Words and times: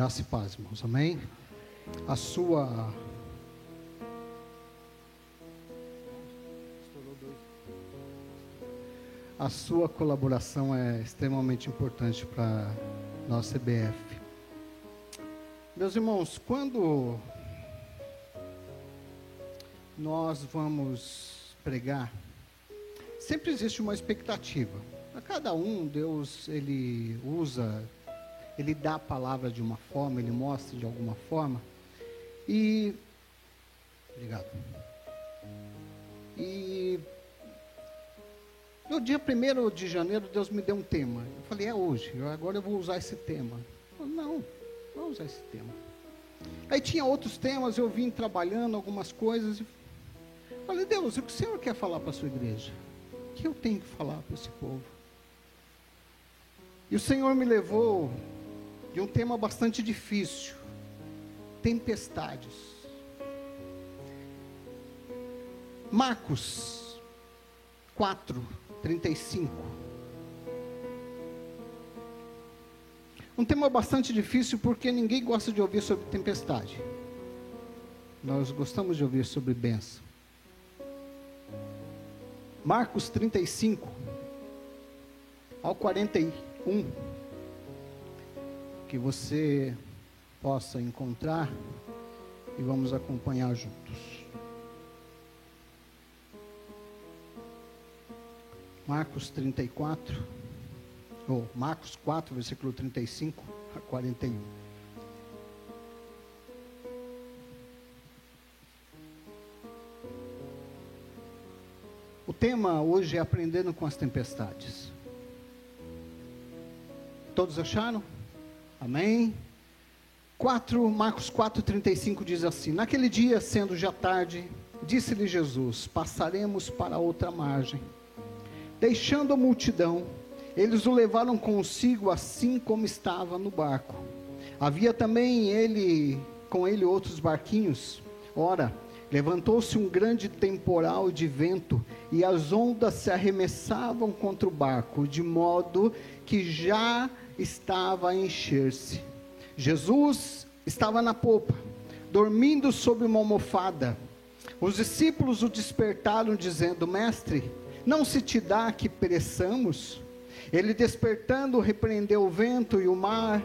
Graça 0.00 0.22
e 0.22 0.24
paz, 0.24 0.54
irmãos. 0.54 0.82
Amém? 0.82 1.20
A 2.08 2.16
sua. 2.16 2.90
A 9.38 9.50
sua 9.50 9.90
colaboração 9.90 10.74
é 10.74 11.02
extremamente 11.02 11.68
importante 11.68 12.24
para 12.24 12.74
nossa 13.28 13.58
CBF. 13.58 13.92
Meus 15.76 15.94
irmãos, 15.94 16.40
quando 16.46 17.20
nós 19.98 20.42
vamos 20.44 21.54
pregar, 21.62 22.10
sempre 23.18 23.50
existe 23.50 23.82
uma 23.82 23.92
expectativa. 23.92 24.80
A 25.14 25.20
cada 25.20 25.52
um, 25.52 25.86
Deus 25.86 26.48
ele 26.48 27.20
usa 27.22 27.86
ele 28.60 28.74
dá 28.74 28.96
a 28.96 28.98
palavra 28.98 29.50
de 29.50 29.62
uma 29.62 29.76
forma, 29.76 30.20
ele 30.20 30.30
mostra 30.30 30.78
de 30.78 30.84
alguma 30.84 31.14
forma. 31.28 31.60
E. 32.46 32.94
Obrigado. 34.14 34.46
E. 36.36 37.00
No 38.88 39.00
dia 39.00 39.18
1 39.18 39.70
de 39.70 39.88
janeiro, 39.88 40.28
Deus 40.32 40.50
me 40.50 40.60
deu 40.60 40.74
um 40.74 40.82
tema. 40.82 41.22
Eu 41.22 41.42
falei, 41.48 41.68
é 41.68 41.74
hoje, 41.74 42.12
agora 42.32 42.58
eu 42.58 42.62
vou 42.62 42.76
usar 42.76 42.96
esse 42.96 43.14
tema. 43.14 43.56
Falei, 43.96 44.12
não, 44.12 44.44
vou 44.94 45.10
usar 45.10 45.24
esse 45.24 45.40
tema. 45.52 45.72
Aí 46.68 46.80
tinha 46.80 47.04
outros 47.04 47.38
temas, 47.38 47.78
eu 47.78 47.88
vim 47.88 48.10
trabalhando 48.10 48.74
algumas 48.74 49.12
coisas. 49.12 49.60
E 49.60 49.66
falei, 50.66 50.84
Deus, 50.84 51.16
o 51.16 51.22
que 51.22 51.32
o 51.32 51.36
Senhor 51.36 51.58
quer 51.58 51.74
falar 51.74 52.00
para 52.00 52.10
a 52.10 52.12
sua 52.12 52.28
igreja? 52.28 52.72
O 53.12 53.34
que 53.34 53.46
eu 53.46 53.54
tenho 53.54 53.80
que 53.80 53.86
falar 53.86 54.18
para 54.26 54.34
esse 54.34 54.48
povo? 54.50 54.82
E 56.90 56.96
o 56.96 57.00
Senhor 57.00 57.32
me 57.34 57.44
levou 57.44 58.10
de 58.92 59.00
um 59.00 59.06
tema 59.06 59.36
bastante 59.36 59.82
difícil: 59.82 60.54
tempestades. 61.62 62.80
Marcos 65.90 67.00
4, 67.96 68.46
35. 68.82 69.52
Um 73.36 73.44
tema 73.44 73.68
bastante 73.68 74.12
difícil 74.12 74.58
porque 74.58 74.92
ninguém 74.92 75.24
gosta 75.24 75.50
de 75.50 75.60
ouvir 75.60 75.80
sobre 75.80 76.04
tempestade. 76.06 76.80
Nós 78.22 78.50
gostamos 78.50 78.96
de 78.96 79.02
ouvir 79.02 79.24
sobre 79.24 79.54
bênção. 79.54 80.02
Marcos 82.64 83.08
35 83.08 83.88
ao 85.62 85.74
41 85.74 86.30
que 88.90 88.98
você 88.98 89.72
possa 90.42 90.80
encontrar 90.80 91.48
e 92.58 92.62
vamos 92.62 92.92
acompanhar 92.92 93.54
juntos. 93.54 94.24
Marcos 98.88 99.30
34, 99.30 100.20
ou 101.28 101.48
Marcos 101.54 101.94
4, 102.04 102.34
versículo 102.34 102.72
35 102.72 103.40
a 103.76 103.78
41. 103.78 104.36
O 112.26 112.32
tema 112.32 112.82
hoje 112.82 113.16
é 113.16 113.20
aprendendo 113.20 113.72
com 113.72 113.86
as 113.86 113.94
tempestades. 113.96 114.90
Todos 117.36 117.56
acharam? 117.56 118.02
Amém? 118.80 119.34
4, 120.38 120.88
Marcos 120.88 121.30
4,35 121.30 122.24
diz 122.24 122.44
assim: 122.44 122.72
Naquele 122.72 123.10
dia, 123.10 123.38
sendo 123.38 123.76
já 123.76 123.92
tarde, 123.92 124.48
disse-lhe 124.82 125.26
Jesus: 125.26 125.86
Passaremos 125.86 126.70
para 126.70 126.96
outra 126.96 127.30
margem. 127.30 127.78
Deixando 128.80 129.34
a 129.34 129.36
multidão, 129.36 130.06
eles 130.56 130.86
o 130.86 130.92
levaram 130.92 131.36
consigo 131.36 132.08
assim 132.10 132.58
como 132.58 132.86
estava 132.86 133.38
no 133.38 133.50
barco. 133.50 133.94
Havia 134.58 134.94
também 134.94 135.50
ele 135.50 136.18
com 136.48 136.66
ele 136.66 136.86
outros 136.86 137.20
barquinhos. 137.20 138.02
Ora, 138.34 138.74
levantou-se 139.12 139.76
um 139.76 139.90
grande 139.90 140.26
temporal 140.26 141.10
de 141.10 141.26
vento 141.26 141.84
e 142.10 142.24
as 142.24 142.50
ondas 142.50 142.94
se 142.94 143.10
arremessavam 143.10 144.10
contra 144.10 144.48
o 144.48 144.50
barco, 144.50 145.06
de 145.06 145.22
modo 145.22 145.92
que 146.24 146.42
já 146.50 147.10
estava 147.42 148.10
a 148.10 148.14
encher-se. 148.14 149.00
Jesus 149.56 150.46
estava 150.66 151.02
na 151.02 151.14
popa, 151.14 151.54
dormindo 152.10 152.72
sobre 152.72 153.06
uma 153.06 153.18
almofada. 153.18 153.96
Os 154.60 154.76
discípulos 154.76 155.42
o 155.42 155.48
despertaram, 155.48 156.34
dizendo: 156.34 156.86
Mestre, 156.86 157.50
não 157.84 158.04
se 158.04 158.20
te 158.20 158.40
dá 158.40 158.70
que 158.72 158.88
pereçamos? 158.88 160.00
Ele 160.52 160.74
despertando, 160.74 161.60
repreendeu 161.60 162.24
o 162.24 162.30
vento 162.30 162.80
e 162.80 162.88
o 162.88 162.96
mar. 162.96 163.42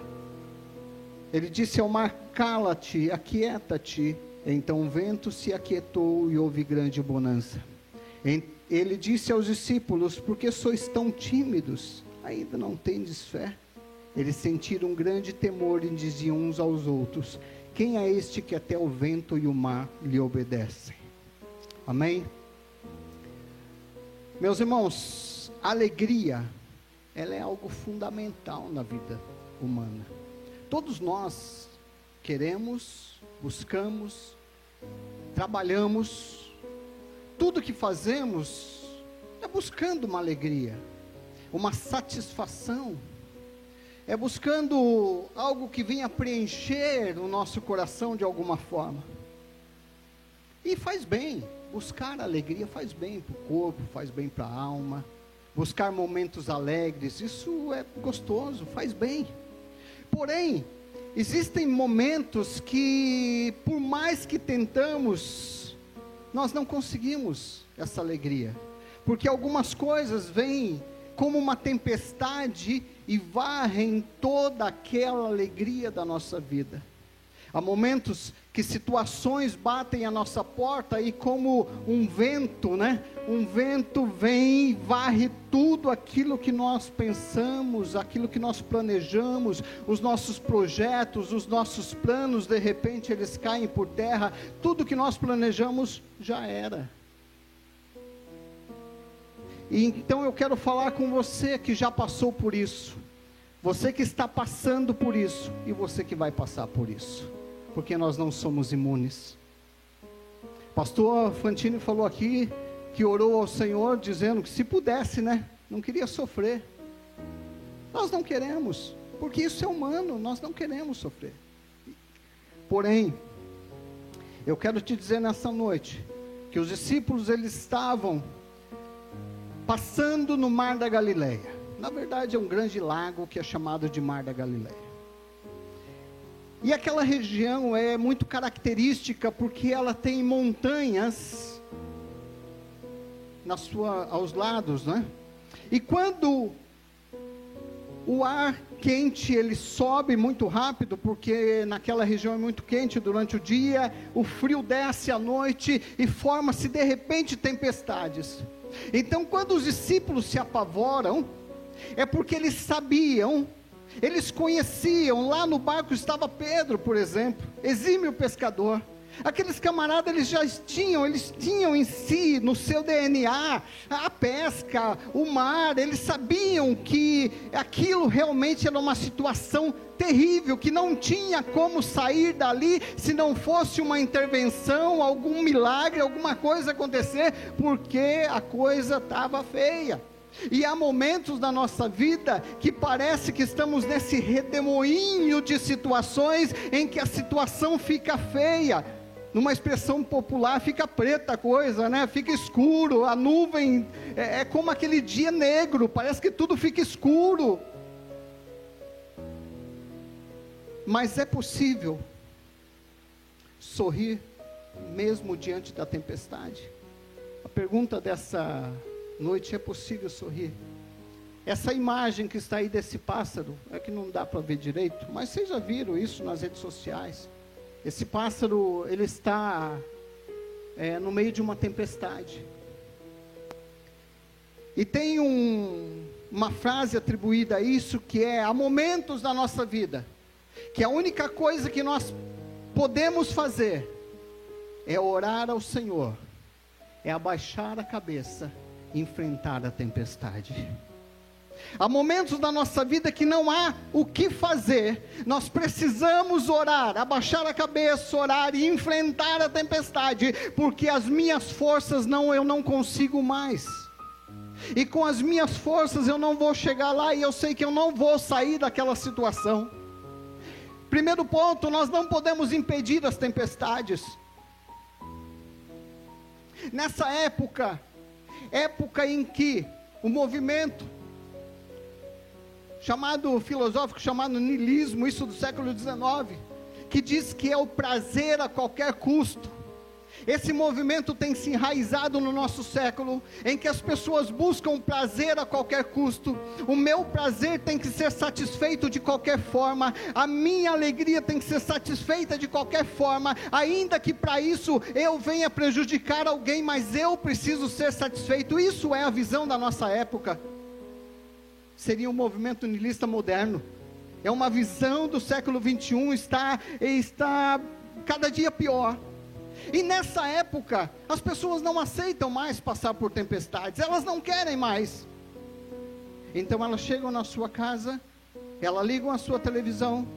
Ele 1.34 1.50
disse 1.50 1.80
ao 1.80 1.90
mar: 1.90 2.14
Cala-te, 2.34 3.12
aquieta-te. 3.12 4.16
Então 4.46 4.82
o 4.82 4.90
vento 4.90 5.32
se 5.32 5.54
aquietou 5.54 6.32
e 6.32 6.38
houve 6.38 6.64
grande 6.64 7.02
bonança. 7.02 7.62
Ele 8.70 8.98
disse 8.98 9.32
aos 9.32 9.46
discípulos: 9.46 10.20
Por 10.20 10.38
que 10.38 10.52
sois 10.52 10.88
tão 10.88 11.12
tímidos? 11.12 12.04
Ainda 12.24 12.58
não 12.58 12.76
tendes 12.76 13.24
fé? 13.24 13.56
Eles 14.16 14.36
sentiram 14.36 14.90
um 14.90 14.96
grande 14.96 15.34
temor 15.34 15.84
e 15.84 15.90
diziam 15.90 16.38
uns 16.38 16.60
aos 16.60 16.88
outros: 16.88 17.40
Quem 17.74 17.98
é 17.98 18.10
este 18.10 18.42
que 18.42 18.56
até 18.56 18.78
o 18.78 18.88
vento 18.88 19.38
e 19.38 19.46
o 19.46 19.54
mar 19.54 19.90
lhe 20.02 20.20
obedecem? 20.20 20.96
Amém? 21.86 22.26
Meus 24.40 24.60
irmãos, 24.60 25.52
alegria, 25.62 26.44
ela 27.14 27.36
é 27.36 27.42
algo 27.42 27.70
fundamental 27.70 28.70
na 28.72 28.84
vida 28.84 29.20
humana. 29.62 30.06
Todos 30.70 31.00
nós 31.00 31.70
queremos, 32.24 33.22
buscamos, 33.42 34.36
trabalhamos, 35.34 36.52
tudo 37.38 37.62
que 37.62 37.74
fazemos 37.74 38.84
é 39.42 39.48
buscando 39.48 40.06
uma 40.06 40.20
alegria, 40.20 40.78
uma 41.52 41.72
satisfação 41.72 42.98
é 44.08 44.16
buscando 44.16 45.26
algo 45.36 45.68
que 45.68 45.84
venha 45.84 46.08
preencher 46.08 47.18
o 47.18 47.28
nosso 47.28 47.60
coração 47.60 48.16
de 48.16 48.24
alguma 48.24 48.56
forma. 48.56 49.04
E 50.64 50.76
faz 50.76 51.04
bem, 51.04 51.44
buscar 51.72 52.20
alegria 52.20 52.68
faz 52.68 52.94
bem 52.94 53.20
para 53.20 53.34
o 53.34 53.48
corpo, 53.48 53.82
faz 53.94 54.10
bem 54.10 54.30
para 54.30 54.46
a 54.46 54.54
alma. 54.54 55.04
Buscar 55.56 55.92
momentos 55.92 56.50
alegres, 56.50 57.22
isso 57.22 57.74
é 57.74 57.86
gostoso, 58.02 58.66
faz 58.68 58.92
bem. 58.92 59.26
Porém, 60.12 60.66
existem 61.16 61.66
momentos 61.66 62.60
que, 62.60 63.54
por 63.64 63.80
mais 63.80 64.26
que 64.26 64.38
tentamos, 64.38 65.76
nós 66.34 66.52
não 66.52 66.66
conseguimos 66.66 67.66
essa 67.78 68.02
alegria. 68.02 68.56
Porque 69.06 69.28
algumas 69.28 69.74
coisas 69.74 70.30
vêm 70.30 70.82
como 71.16 71.38
uma 71.38 71.56
tempestade 71.56 72.84
e 73.08 73.18
varrem 73.18 74.04
toda 74.20 74.66
aquela 74.66 75.28
alegria 75.28 75.90
da 75.90 76.04
nossa 76.04 76.40
vida. 76.40 76.82
Há 77.56 77.62
momentos 77.62 78.34
que 78.52 78.62
situações 78.62 79.56
batem 79.56 80.06
a 80.06 80.12
nossa 80.12 80.44
porta 80.44 81.00
e 81.00 81.10
como 81.10 81.70
um 81.88 82.06
vento, 82.06 82.76
né? 82.76 83.02
Um 83.30 83.46
vento 83.46 84.06
vem 84.06 84.72
e 84.72 84.74
varre 84.74 85.32
tudo 85.50 85.90
aquilo 85.90 86.38
que 86.38 86.52
nós 86.52 86.90
pensamos, 86.90 87.96
aquilo 87.96 88.28
que 88.28 88.40
nós 88.40 88.62
planejamos, 88.62 89.64
os 89.88 90.02
nossos 90.02 90.38
projetos, 90.38 91.32
os 91.32 91.48
nossos 91.48 91.94
planos, 91.94 92.46
de 92.46 92.60
repente 92.60 93.14
eles 93.14 93.38
caem 93.38 93.70
por 93.70 93.88
terra, 93.88 94.34
tudo 94.62 94.86
que 94.86 94.94
nós 94.94 95.18
planejamos 95.18 96.04
já 96.20 96.46
era. 96.46 96.90
E 99.70 99.86
então 99.86 100.24
eu 100.24 100.32
quero 100.32 100.56
falar 100.56 100.92
com 100.92 101.10
você 101.10 101.58
que 101.58 101.74
já 101.74 101.90
passou 101.90 102.32
por 102.32 102.54
isso. 102.54 102.98
Você 103.64 103.92
que 103.92 104.04
está 104.04 104.28
passando 104.28 104.94
por 104.94 105.16
isso 105.16 105.52
e 105.66 105.72
você 105.72 106.04
que 106.04 106.16
vai 106.16 106.32
passar 106.32 106.68
por 106.68 106.90
isso. 106.90 107.28
Porque 107.74 107.98
nós 107.98 108.18
não 108.18 108.32
somos 108.32 108.72
imunes. 108.72 109.38
Pastor 110.76 111.32
Fantini 111.34 111.80
falou 111.80 112.06
aqui 112.06 112.50
que 112.94 113.04
orou 113.04 113.40
ao 113.40 113.48
Senhor 113.48 113.98
dizendo 113.98 114.44
que 114.44 114.50
se 114.50 114.64
pudesse, 114.64 115.22
né? 115.22 115.46
Não 115.70 115.82
queria 115.82 116.06
sofrer. 116.06 116.64
Nós 117.94 118.12
não 118.12 118.22
queremos, 118.22 118.96
porque 119.20 119.42
isso 119.42 119.64
é 119.66 119.68
humano, 119.68 120.20
nós 120.20 120.40
não 120.42 120.54
queremos 120.54 120.98
sofrer. 120.98 121.34
Porém, 122.70 123.14
eu 124.46 124.56
quero 124.56 124.80
te 124.80 124.96
dizer 124.96 125.20
nessa 125.20 125.52
noite 125.52 126.06
que 126.52 126.60
os 126.60 126.68
discípulos 126.68 127.30
eles 127.30 127.56
estavam 127.56 128.24
passando 129.66 130.38
no 130.38 130.50
mar 130.50 130.78
da 130.78 130.88
Galileia. 130.88 131.56
Na 131.80 131.90
verdade, 131.90 132.36
é 132.36 132.40
um 132.40 132.48
grande 132.48 132.80
lago 132.80 133.28
que 133.28 133.40
é 133.40 133.44
chamado 133.44 133.90
de 133.90 134.00
Mar 134.00 134.24
da 134.24 134.32
Galileia. 134.32 134.86
E 136.64 136.74
aquela 136.74 137.04
região 137.04 137.76
é 137.76 137.98
muito 137.98 138.26
característica 138.26 139.32
porque 139.32 139.74
ela 139.74 139.94
tem 139.94 140.24
montanhas 140.24 141.62
na 143.46 143.58
sua, 143.58 144.08
aos 144.10 144.34
lados, 144.34 144.86
né? 144.86 145.06
E 145.72 145.80
quando 145.80 146.52
o 148.08 148.24
ar 148.24 148.60
quente 148.80 149.34
ele 149.34 149.56
sobe 149.56 150.16
muito 150.16 150.48
rápido, 150.48 150.98
porque 150.98 151.66
naquela 151.66 152.04
região 152.04 152.34
é 152.34 152.38
muito 152.38 152.64
quente 152.64 153.00
durante 153.00 153.36
o 153.36 153.40
dia, 153.40 153.94
o 154.14 154.24
frio 154.24 154.62
desce 154.62 155.12
à 155.12 155.20
noite 155.20 155.82
e 155.98 156.08
forma-se 156.08 156.68
de 156.68 156.84
repente 156.84 157.36
tempestades. 157.36 158.44
Então, 158.94 159.26
quando 159.26 159.56
os 159.56 159.64
discípulos 159.64 160.26
se 160.26 160.38
apavoram, 160.38 161.26
é 161.96 162.06
porque 162.06 162.36
eles 162.36 162.54
sabiam 162.56 163.48
eles 164.02 164.32
conheciam, 164.32 165.28
lá 165.30 165.48
no 165.48 165.58
barco 165.58 165.94
estava 165.94 166.28
Pedro, 166.28 166.78
por 166.78 166.98
exemplo, 166.98 167.48
exímio 167.64 168.12
pescador. 168.12 168.82
Aqueles 169.24 169.60
camaradas 169.60 170.14
eles 170.14 170.28
já 170.28 170.46
tinham, 170.46 171.06
eles 171.06 171.34
tinham 171.38 171.76
em 171.76 171.84
si, 171.84 172.40
no 172.40 172.56
seu 172.56 172.84
DNA, 172.84 173.62
a 173.90 174.10
pesca, 174.10 174.98
o 175.14 175.26
mar, 175.26 175.78
eles 175.78 176.00
sabiam 176.00 176.76
que 176.76 177.32
aquilo 177.54 178.08
realmente 178.08 178.68
era 178.68 178.78
uma 178.78 178.96
situação 178.96 179.74
terrível, 179.98 180.58
que 180.58 180.72
não 180.72 180.96
tinha 180.96 181.42
como 181.42 181.82
sair 181.82 182.34
dali 182.34 182.82
se 182.98 183.14
não 183.14 183.36
fosse 183.36 183.82
uma 183.82 184.00
intervenção, 184.00 185.02
algum 185.02 185.42
milagre, 185.42 186.02
alguma 186.02 186.36
coisa 186.36 186.72
acontecer, 186.72 187.34
porque 187.58 188.28
a 188.30 188.42
coisa 188.42 188.98
estava 188.98 189.44
feia. 189.44 190.02
E 190.52 190.66
há 190.66 190.76
momentos 190.76 191.40
na 191.40 191.52
nossa 191.52 191.88
vida 191.88 192.44
que 192.60 192.72
parece 192.72 193.32
que 193.32 193.44
estamos 193.44 193.86
nesse 193.86 194.20
redemoinho 194.20 195.42
de 195.42 195.58
situações 195.58 196.54
em 196.72 196.88
que 196.88 197.00
a 197.00 197.06
situação 197.06 197.80
fica 197.80 198.18
feia. 198.18 198.86
Numa 199.36 199.52
expressão 199.52 200.02
popular, 200.02 200.62
fica 200.62 200.88
preta 200.88 201.34
a 201.34 201.38
coisa, 201.38 201.90
né? 201.90 202.08
Fica 202.08 202.32
escuro, 202.32 203.04
a 203.04 203.18
nuvem 203.18 203.86
é, 204.16 204.40
é 204.40 204.46
como 204.46 204.72
aquele 204.72 205.02
dia 205.02 205.30
negro, 205.30 205.90
parece 205.90 206.22
que 206.22 206.32
tudo 206.32 206.56
fica 206.56 206.80
escuro. 206.80 207.60
Mas 210.88 211.18
é 211.18 211.26
possível 211.26 212.00
sorrir 213.60 214.22
mesmo 214.94 215.36
diante 215.36 215.74
da 215.74 215.86
tempestade? 215.86 216.72
A 217.44 217.50
pergunta 217.50 218.00
dessa 218.00 218.72
noite 219.20 219.54
é 219.54 219.60
possível 219.60 220.10
sorrir. 220.10 220.54
Essa 221.46 221.74
imagem 221.74 222.26
que 222.26 222.38
está 222.38 222.56
aí 222.56 222.70
desse 222.70 222.98
pássaro, 222.98 223.60
é 223.70 223.80
que 223.80 223.92
não 223.92 224.10
dá 224.10 224.26
para 224.26 224.40
ver 224.40 224.56
direito, 224.56 225.06
mas 225.12 225.28
vocês 225.28 225.50
já 225.50 225.60
viram 225.60 225.98
isso 225.98 226.24
nas 226.24 226.42
redes 226.42 226.60
sociais. 226.60 227.28
Esse 227.86 228.04
pássaro, 228.04 228.88
ele 228.90 229.04
está 229.04 229.78
é, 230.76 230.98
no 230.98 231.12
meio 231.12 231.32
de 231.32 231.40
uma 231.40 231.56
tempestade. 231.56 232.44
E 234.76 234.84
tem 234.84 235.20
um, 235.20 236.04
uma 236.32 236.52
frase 236.52 236.98
atribuída 236.98 237.58
a 237.58 237.62
isso 237.62 238.00
que 238.00 238.24
é: 238.24 238.44
há 238.44 238.52
momentos 238.52 239.22
na 239.22 239.36
nossa 239.36 239.64
vida 239.64 240.04
que 240.74 240.84
a 240.84 240.90
única 240.90 241.30
coisa 241.30 241.70
que 241.70 241.84
nós 241.84 242.12
podemos 242.74 243.32
fazer 243.32 243.88
é 244.88 245.00
orar 245.00 245.52
ao 245.52 245.62
Senhor, 245.62 246.14
é 247.04 247.12
abaixar 247.12 247.80
a 247.80 247.84
cabeça 247.84 248.52
enfrentar 248.96 249.64
a 249.66 249.70
tempestade. 249.70 250.70
Há 251.78 251.90
momentos 251.90 252.40
da 252.40 252.52
nossa 252.52 252.86
vida 252.86 253.12
que 253.12 253.26
não 253.26 253.50
há 253.50 253.74
o 253.92 254.06
que 254.06 254.30
fazer, 254.30 255.24
nós 255.26 255.50
precisamos 255.50 256.50
orar, 256.50 256.98
abaixar 256.98 257.46
a 257.46 257.54
cabeça, 257.54 258.16
orar 258.16 258.56
e 258.56 258.66
enfrentar 258.66 259.42
a 259.42 259.50
tempestade, 259.50 260.34
porque 260.56 260.88
as 260.88 261.06
minhas 261.06 261.52
forças 261.52 262.06
não, 262.06 262.34
eu 262.34 262.44
não 262.44 262.64
consigo 262.64 263.22
mais. 263.22 263.66
E 264.76 264.86
com 264.86 265.06
as 265.06 265.22
minhas 265.22 265.58
forças 265.58 266.08
eu 266.08 266.18
não 266.18 266.36
vou 266.36 266.54
chegar 266.54 266.92
lá 266.92 267.14
e 267.14 267.22
eu 267.22 267.32
sei 267.32 267.54
que 267.54 267.64
eu 267.64 267.72
não 267.72 267.94
vou 267.94 268.18
sair 268.18 268.58
daquela 268.58 268.96
situação. 268.96 269.70
Primeiro 270.90 271.26
ponto, 271.26 271.70
nós 271.70 271.90
não 271.90 272.08
podemos 272.08 272.54
impedir 272.54 273.06
as 273.06 273.18
tempestades. 273.18 274.02
Nessa 276.72 277.10
época, 277.10 277.80
época 278.52 279.06
em 279.06 279.24
que 279.24 279.66
o 280.02 280.10
movimento 280.10 280.86
chamado 282.86 283.40
filosófico 283.40 284.00
chamado 284.00 284.40
niilismo, 284.40 285.08
isso 285.08 285.26
do 285.26 285.34
século 285.34 285.76
XIX, 285.76 286.40
que 286.88 287.02
diz 287.02 287.34
que 287.34 287.52
é 287.52 287.58
o 287.58 287.66
prazer 287.66 288.40
a 288.40 288.48
qualquer 288.48 288.94
custo. 288.94 289.50
Esse 290.28 290.54
movimento 290.54 291.16
tem 291.16 291.34
se 291.34 291.50
enraizado 291.50 292.22
no 292.22 292.32
nosso 292.32 292.64
século, 292.64 293.24
em 293.44 293.58
que 293.58 293.68
as 293.68 293.82
pessoas 293.82 294.30
buscam 294.30 294.80
prazer 294.80 295.40
a 295.40 295.48
qualquer 295.48 295.86
custo. 295.86 296.38
O 296.68 296.76
meu 296.76 297.04
prazer 297.04 297.60
tem 297.60 297.80
que 297.80 297.88
ser 297.88 298.12
satisfeito 298.12 298.88
de 298.88 299.00
qualquer 299.00 299.40
forma, 299.40 299.92
a 300.14 300.28
minha 300.28 300.70
alegria 300.70 301.24
tem 301.24 301.40
que 301.40 301.46
ser 301.46 301.60
satisfeita 301.60 302.38
de 302.38 302.48
qualquer 302.48 302.86
forma, 302.86 303.36
ainda 303.52 304.00
que 304.00 304.14
para 304.14 304.40
isso 304.40 304.80
eu 304.94 305.18
venha 305.18 305.50
prejudicar 305.50 306.28
alguém, 306.28 306.62
mas 306.62 306.96
eu 306.96 307.18
preciso 307.18 307.68
ser 307.68 307.92
satisfeito. 307.92 308.60
Isso 308.60 308.94
é 308.94 309.04
a 309.04 309.10
visão 309.10 309.48
da 309.48 309.58
nossa 309.58 309.90
época. 309.90 310.40
Seria 311.86 312.10
um 312.10 312.14
movimento 312.14 312.66
niilista 312.66 313.06
moderno. 313.06 313.62
É 314.24 314.32
uma 314.32 314.50
visão 314.50 315.08
do 315.08 315.20
século 315.20 315.60
21, 315.60 316.16
está, 316.16 316.60
está 316.82 317.62
cada 318.08 318.32
dia 318.32 318.50
pior. 318.50 318.98
E 319.72 319.84
nessa 319.84 320.28
época, 320.28 320.90
as 321.08 321.22
pessoas 321.22 321.62
não 321.62 321.80
aceitam 321.80 322.28
mais 322.28 322.60
passar 322.60 322.96
por 322.96 323.12
tempestades, 323.12 323.80
elas 323.80 324.04
não 324.04 324.20
querem 324.20 324.58
mais. 324.58 325.08
Então 326.34 326.66
elas 326.66 326.82
chegam 326.82 327.12
na 327.12 327.24
sua 327.24 327.48
casa, 327.48 328.02
elas 328.60 328.84
ligam 328.84 329.12
a 329.12 329.20
sua 329.20 329.38
televisão, 329.38 330.08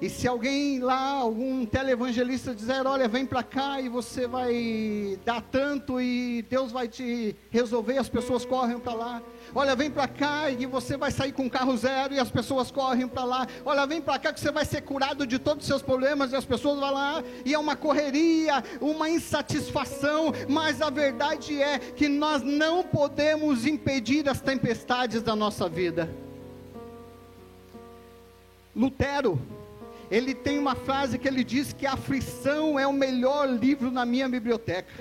e 0.00 0.08
se 0.08 0.28
alguém 0.28 0.78
lá, 0.78 1.14
algum 1.14 1.66
televangelista 1.66 2.54
dizer, 2.54 2.86
olha, 2.86 3.08
vem 3.08 3.26
para 3.26 3.42
cá 3.42 3.80
e 3.80 3.88
você 3.88 4.28
vai 4.28 5.18
dar 5.24 5.42
tanto 5.42 6.00
e 6.00 6.42
Deus 6.48 6.70
vai 6.70 6.86
te 6.86 7.34
resolver, 7.50 7.98
as 7.98 8.08
pessoas 8.08 8.44
correm 8.44 8.78
para 8.78 8.94
lá. 8.94 9.22
Olha, 9.52 9.74
vem 9.74 9.90
para 9.90 10.06
cá 10.06 10.50
e 10.50 10.66
você 10.66 10.96
vai 10.96 11.10
sair 11.10 11.32
com 11.32 11.50
carro 11.50 11.76
zero 11.76 12.14
e 12.14 12.20
as 12.20 12.30
pessoas 12.30 12.70
correm 12.70 13.08
para 13.08 13.24
lá. 13.24 13.46
Olha, 13.64 13.86
vem 13.86 14.00
para 14.00 14.20
cá 14.20 14.32
que 14.32 14.38
você 14.38 14.52
vai 14.52 14.64
ser 14.64 14.82
curado 14.82 15.26
de 15.26 15.36
todos 15.36 15.64
os 15.64 15.68
seus 15.68 15.82
problemas 15.82 16.30
e 16.30 16.36
as 16.36 16.44
pessoas 16.44 16.78
vão 16.78 16.92
lá. 16.92 17.24
E 17.44 17.52
é 17.52 17.58
uma 17.58 17.74
correria, 17.74 18.62
uma 18.80 19.10
insatisfação, 19.10 20.32
mas 20.48 20.80
a 20.80 20.90
verdade 20.90 21.60
é 21.60 21.78
que 21.78 22.08
nós 22.08 22.40
não 22.42 22.84
podemos 22.84 23.66
impedir 23.66 24.28
as 24.28 24.40
tempestades 24.40 25.22
da 25.22 25.34
nossa 25.34 25.68
vida. 25.68 26.08
Lutero, 28.76 29.40
ele 30.10 30.34
tem 30.34 30.58
uma 30.58 30.74
frase 30.74 31.18
que 31.18 31.28
ele 31.28 31.44
diz 31.44 31.72
que 31.72 31.86
a 31.86 31.92
aflição 31.92 32.78
é 32.78 32.86
o 32.86 32.92
melhor 32.92 33.48
livro 33.48 33.90
na 33.90 34.04
minha 34.04 34.28
biblioteca. 34.28 34.92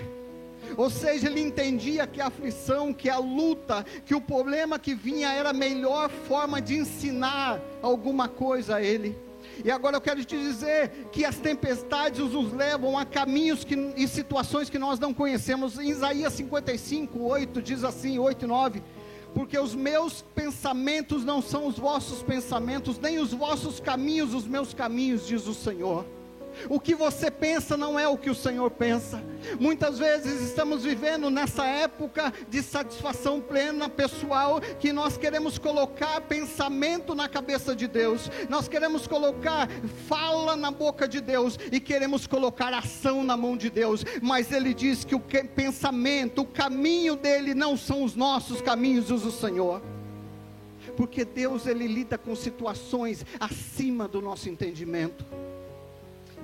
Ou 0.75 0.89
seja, 0.89 1.27
ele 1.27 1.39
entendia 1.39 2.05
que 2.05 2.19
a 2.19 2.27
aflição, 2.27 2.93
que 2.93 3.09
a 3.09 3.17
luta, 3.17 3.85
que 4.05 4.13
o 4.13 4.19
problema 4.19 4.77
que 4.77 4.93
vinha 4.93 5.31
era 5.31 5.51
a 5.51 5.53
melhor 5.53 6.09
forma 6.09 6.61
de 6.61 6.75
ensinar 6.75 7.61
alguma 7.81 8.27
coisa 8.27 8.75
a 8.75 8.83
ele. 8.83 9.17
E 9.63 9.71
agora 9.71 9.95
eu 9.95 10.01
quero 10.01 10.23
te 10.23 10.37
dizer 10.37 10.91
que 11.11 11.25
as 11.25 11.37
tempestades 11.37 12.19
nos 12.19 12.51
levam 12.53 12.97
a 12.97 13.05
caminhos 13.05 13.63
que, 13.63 13.75
e 13.95 14.07
situações 14.07 14.69
que 14.69 14.77
nós 14.77 14.99
não 14.99 15.13
conhecemos. 15.13 15.79
Em 15.79 15.89
Isaías 15.89 16.33
55, 16.33 17.19
8 17.23 17.61
diz 17.61 17.83
assim, 17.83 18.19
8 18.19 18.45
e 18.45 18.47
9: 18.47 18.83
Porque 19.37 19.59
os 19.59 19.75
meus 19.75 20.23
pensamentos 20.33 21.23
não 21.23 21.43
são 21.43 21.67
os 21.67 21.77
vossos 21.77 22.23
pensamentos, 22.23 22.97
nem 22.97 23.19
os 23.19 23.31
vossos 23.31 23.79
caminhos 23.79 24.33
os 24.33 24.47
meus 24.47 24.73
caminhos, 24.73 25.27
diz 25.27 25.45
o 25.45 25.53
Senhor. 25.53 26.03
O 26.69 26.79
que 26.79 26.95
você 26.95 27.29
pensa 27.29 27.77
não 27.77 27.99
é 27.99 28.07
o 28.07 28.17
que 28.17 28.29
o 28.29 28.35
Senhor 28.35 28.71
pensa. 28.71 29.21
Muitas 29.59 29.99
vezes 29.99 30.41
estamos 30.41 30.83
vivendo 30.83 31.29
nessa 31.29 31.65
época 31.65 32.33
de 32.49 32.61
satisfação 32.61 33.39
plena 33.39 33.87
pessoal 33.87 34.59
que 34.79 34.91
nós 34.91 35.17
queremos 35.17 35.57
colocar 35.57 36.21
pensamento 36.21 37.13
na 37.13 37.29
cabeça 37.29 37.75
de 37.75 37.87
Deus, 37.87 38.29
nós 38.49 38.67
queremos 38.67 39.07
colocar 39.07 39.69
fala 40.07 40.55
na 40.55 40.71
boca 40.71 41.07
de 41.07 41.21
Deus 41.21 41.57
e 41.71 41.79
queremos 41.79 42.25
colocar 42.25 42.73
ação 42.73 43.23
na 43.23 43.37
mão 43.37 43.55
de 43.55 43.69
Deus, 43.69 44.03
mas 44.21 44.51
Ele 44.51 44.73
diz 44.73 45.03
que 45.03 45.15
o 45.15 45.19
pensamento, 45.19 46.41
o 46.41 46.45
caminho 46.45 47.15
dele 47.15 47.53
não 47.53 47.77
são 47.77 48.03
os 48.03 48.15
nossos 48.15 48.61
caminhos, 48.61 49.11
os 49.11 49.27
do 49.27 49.31
Senhor 49.31 49.81
porque 50.95 51.25
Deus 51.25 51.67
ele 51.67 51.85
lida 51.85 52.17
com 52.17 52.35
situações 52.35 53.25
acima 53.39 54.07
do 54.07 54.21
nosso 54.21 54.49
entendimento. 54.49 55.25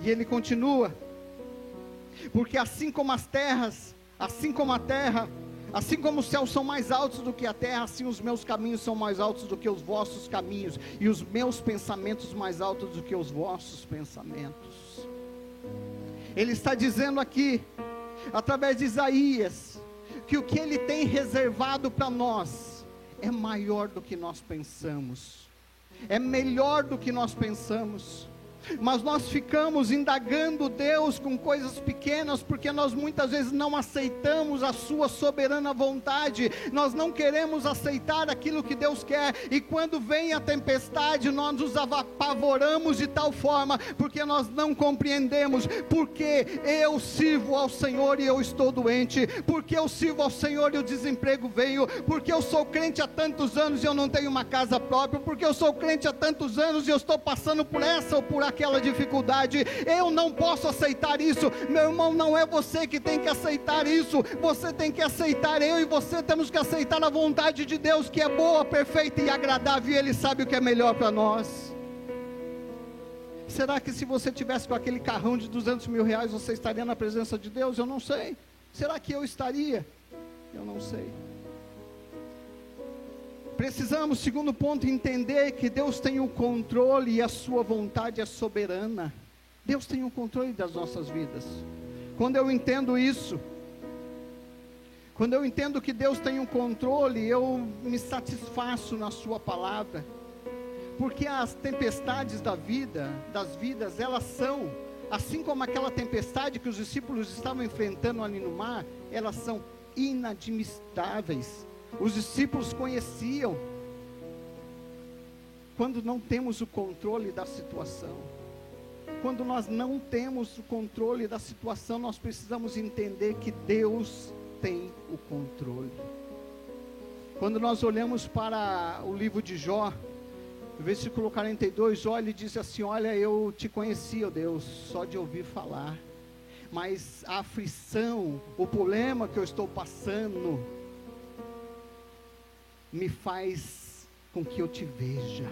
E 0.03 0.09
ele 0.09 0.25
continua: 0.25 0.93
porque 2.31 2.57
assim 2.57 2.91
como 2.91 3.11
as 3.11 3.25
terras, 3.25 3.95
assim 4.19 4.51
como 4.51 4.71
a 4.71 4.79
terra 4.79 5.29
Assim 5.73 5.97
como 5.97 6.19
os 6.19 6.27
céus 6.27 6.51
são 6.51 6.63
mais 6.63 6.91
altos 6.91 7.21
do 7.21 7.33
que 7.33 7.47
a 7.47 7.53
terra, 7.53 7.85
assim 7.85 8.05
os 8.05 8.21
meus 8.21 8.43
caminhos 8.43 8.81
são 8.81 8.93
mais 8.93 9.19
altos 9.19 9.45
do 9.45 9.57
que 9.57 9.67
os 9.67 9.81
vossos 9.81 10.27
caminhos, 10.27 10.79
e 10.99 11.09
os 11.09 11.23
meus 11.23 11.59
pensamentos 11.59 12.31
mais 12.31 12.61
altos 12.61 12.91
do 12.91 13.01
que 13.01 13.15
os 13.15 13.31
vossos 13.31 13.83
pensamentos. 13.83 15.07
Ele 16.35 16.51
está 16.51 16.75
dizendo 16.75 17.19
aqui, 17.19 17.59
através 18.31 18.77
de 18.77 18.85
Isaías, 18.85 19.81
que 20.27 20.37
o 20.37 20.43
que 20.43 20.59
ele 20.59 20.77
tem 20.77 21.07
reservado 21.07 21.89
para 21.89 22.07
nós 22.07 22.85
é 23.19 23.31
maior 23.31 23.87
do 23.87 23.99
que 23.99 24.15
nós 24.15 24.41
pensamos, 24.41 25.49
é 26.07 26.19
melhor 26.19 26.83
do 26.83 26.99
que 26.99 27.11
nós 27.11 27.33
pensamos 27.33 28.27
mas 28.79 29.03
nós 29.03 29.27
ficamos 29.29 29.91
indagando 29.91 30.69
Deus 30.69 31.19
com 31.19 31.37
coisas 31.37 31.79
pequenas, 31.79 32.41
porque 32.41 32.71
nós 32.71 32.93
muitas 32.93 33.31
vezes 33.31 33.51
não 33.51 33.75
aceitamos 33.75 34.63
a 34.63 34.73
Sua 34.73 35.07
soberana 35.07 35.73
vontade, 35.73 36.51
nós 36.71 36.93
não 36.93 37.11
queremos 37.11 37.65
aceitar 37.65 38.29
aquilo 38.29 38.63
que 38.63 38.75
Deus 38.75 39.03
quer, 39.03 39.35
e 39.51 39.59
quando 39.59 39.99
vem 39.99 40.33
a 40.33 40.39
tempestade, 40.39 41.29
nós 41.31 41.53
nos 41.53 41.75
apavoramos 41.75 42.97
de 42.97 43.07
tal 43.07 43.31
forma, 43.31 43.77
porque 43.97 44.23
nós 44.23 44.49
não 44.49 44.73
compreendemos, 44.73 45.67
porque 45.89 46.59
eu 46.63 46.99
sirvo 46.99 47.55
ao 47.55 47.69
Senhor 47.69 48.19
e 48.19 48.25
eu 48.25 48.41
estou 48.41 48.71
doente, 48.71 49.27
porque 49.45 49.77
eu 49.77 49.87
sirvo 49.87 50.21
ao 50.21 50.29
Senhor 50.29 50.73
e 50.73 50.77
o 50.77 50.83
desemprego 50.83 51.47
veio, 51.47 51.87
porque 52.05 52.31
eu 52.31 52.41
sou 52.41 52.65
crente 52.65 53.01
há 53.01 53.07
tantos 53.07 53.57
anos 53.57 53.83
e 53.83 53.87
eu 53.87 53.93
não 53.93 54.09
tenho 54.09 54.29
uma 54.29 54.45
casa 54.45 54.79
própria, 54.79 55.19
porque 55.19 55.45
eu 55.45 55.53
sou 55.53 55.73
crente 55.73 56.07
há 56.07 56.13
tantos 56.13 56.57
anos 56.57 56.87
e 56.87 56.91
eu 56.91 56.97
estou 56.97 57.19
passando 57.19 57.65
por 57.65 57.81
essa 57.81 58.15
ou 58.15 58.23
por 58.23 58.43
aquela 58.43 58.52
aquela 58.53 58.79
dificuldade. 58.79 59.65
Eu 59.85 60.09
não 60.09 60.31
posso 60.31 60.67
aceitar 60.67 61.19
isso. 61.19 61.51
Meu 61.69 61.89
irmão, 61.89 62.13
não 62.13 62.37
é 62.37 62.45
você 62.45 62.87
que 62.87 62.99
tem 62.99 63.19
que 63.19 63.27
aceitar 63.27 63.85
isso. 63.87 64.23
Você 64.41 64.71
tem 64.71 64.91
que 64.91 65.01
aceitar. 65.01 65.61
Eu 65.61 65.79
e 65.79 65.85
você 65.85 66.21
temos 66.21 66.49
que 66.49 66.57
aceitar 66.57 67.03
a 67.03 67.09
vontade 67.09 67.65
de 67.65 67.77
Deus, 67.77 68.09
que 68.09 68.21
é 68.21 68.29
boa, 68.29 68.63
perfeita 68.63 69.21
e 69.21 69.29
agradável. 69.29 69.91
E 69.91 69.97
Ele 69.97 70.13
sabe 70.13 70.43
o 70.43 70.47
que 70.47 70.55
é 70.55 70.61
melhor 70.61 70.93
para 70.93 71.11
nós. 71.11 71.73
Será 73.47 73.79
que 73.79 73.91
se 73.91 74.05
você 74.05 74.31
tivesse 74.31 74.67
com 74.67 74.73
aquele 74.73 74.99
carrão 74.99 75.37
de 75.37 75.49
200 75.49 75.87
mil 75.87 76.03
reais, 76.03 76.31
você 76.31 76.53
estaria 76.53 76.85
na 76.85 76.95
presença 76.95 77.37
de 77.37 77.49
Deus? 77.49 77.77
Eu 77.77 77.85
não 77.85 77.99
sei. 77.99 78.37
Será 78.71 78.99
que 78.99 79.13
eu 79.13 79.23
estaria? 79.23 79.85
Eu 80.53 80.63
não 80.63 80.79
sei. 80.79 81.11
Precisamos, 83.63 84.19
segundo 84.19 84.53
ponto, 84.53 84.85
entender 84.85 85.51
que 85.51 85.69
Deus 85.69 85.97
tem 85.97 86.19
o 86.19 86.27
controle 86.27 87.11
e 87.11 87.21
a 87.21 87.29
sua 87.29 87.63
vontade 87.63 88.19
é 88.19 88.25
soberana. 88.25 89.13
Deus 89.63 89.85
tem 89.85 90.03
o 90.03 90.11
controle 90.11 90.51
das 90.51 90.73
nossas 90.73 91.07
vidas. 91.07 91.45
Quando 92.17 92.35
eu 92.35 92.51
entendo 92.51 92.97
isso, 92.97 93.39
quando 95.15 95.31
eu 95.31 95.45
entendo 95.45 95.81
que 95.81 95.93
Deus 95.93 96.19
tem 96.19 96.41
o 96.41 96.45
controle, 96.45 97.25
eu 97.25 97.65
me 97.81 97.97
satisfaço 97.97 98.97
na 98.97 99.09
sua 99.09 99.39
palavra. 99.39 100.03
Porque 100.97 101.25
as 101.25 101.53
tempestades 101.53 102.41
da 102.41 102.55
vida, 102.55 103.09
das 103.31 103.55
vidas, 103.55 103.97
elas 103.97 104.23
são, 104.23 104.69
assim 105.09 105.41
como 105.41 105.63
aquela 105.63 105.89
tempestade 105.89 106.59
que 106.59 106.67
os 106.67 106.75
discípulos 106.75 107.31
estavam 107.31 107.63
enfrentando 107.63 108.23
ali 108.23 108.41
no 108.41 108.51
mar, 108.51 108.83
elas 109.09 109.37
são 109.37 109.63
inadmissíveis 109.95 111.65
os 111.99 112.13
discípulos 112.13 112.73
conheciam. 112.73 113.57
Quando 115.75 116.01
não 116.01 116.19
temos 116.19 116.61
o 116.61 116.67
controle 116.67 117.31
da 117.31 117.45
situação, 117.45 118.15
quando 119.21 119.43
nós 119.43 119.67
não 119.67 119.99
temos 119.99 120.57
o 120.57 120.63
controle 120.63 121.27
da 121.27 121.39
situação, 121.39 121.97
nós 121.97 122.17
precisamos 122.17 122.77
entender 122.77 123.35
que 123.35 123.51
Deus 123.51 124.33
tem 124.61 124.91
o 125.11 125.17
controle. 125.17 125.91
Quando 127.39 127.59
nós 127.59 127.83
olhamos 127.83 128.27
para 128.27 129.01
o 129.05 129.15
livro 129.15 129.41
de 129.41 129.57
Jó, 129.57 129.91
versículo 130.79 131.31
42, 131.31 131.99
Jó 131.99 132.19
ele 132.19 132.33
diz 132.33 132.55
assim: 132.57 132.83
Olha, 132.83 133.15
eu 133.15 133.53
te 133.57 133.67
conhecia, 133.67 134.29
Deus, 134.29 134.63
só 134.63 135.05
de 135.05 135.17
ouvir 135.17 135.43
falar, 135.43 135.97
mas 136.71 137.23
a 137.27 137.39
aflição, 137.39 138.41
o 138.57 138.67
problema 138.67 139.27
que 139.27 139.37
eu 139.37 139.43
estou 139.43 139.67
passando, 139.67 140.59
me 142.93 143.09
faz 143.09 144.07
com 144.31 144.45
que 144.45 144.61
eu 144.61 144.67
te 144.67 144.85
veja. 144.85 145.49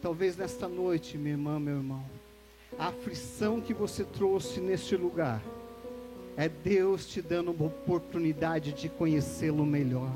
Talvez 0.00 0.36
nesta 0.36 0.68
noite, 0.68 1.18
minha 1.18 1.34
irmã, 1.34 1.58
meu 1.58 1.78
irmão, 1.78 2.04
a 2.78 2.86
aflição 2.86 3.60
que 3.60 3.74
você 3.74 4.04
trouxe 4.04 4.60
neste 4.60 4.96
lugar 4.96 5.42
é 6.36 6.48
Deus 6.48 7.06
te 7.06 7.20
dando 7.20 7.50
uma 7.50 7.66
oportunidade 7.66 8.72
de 8.72 8.88
conhecê-lo 8.88 9.66
melhor. 9.66 10.12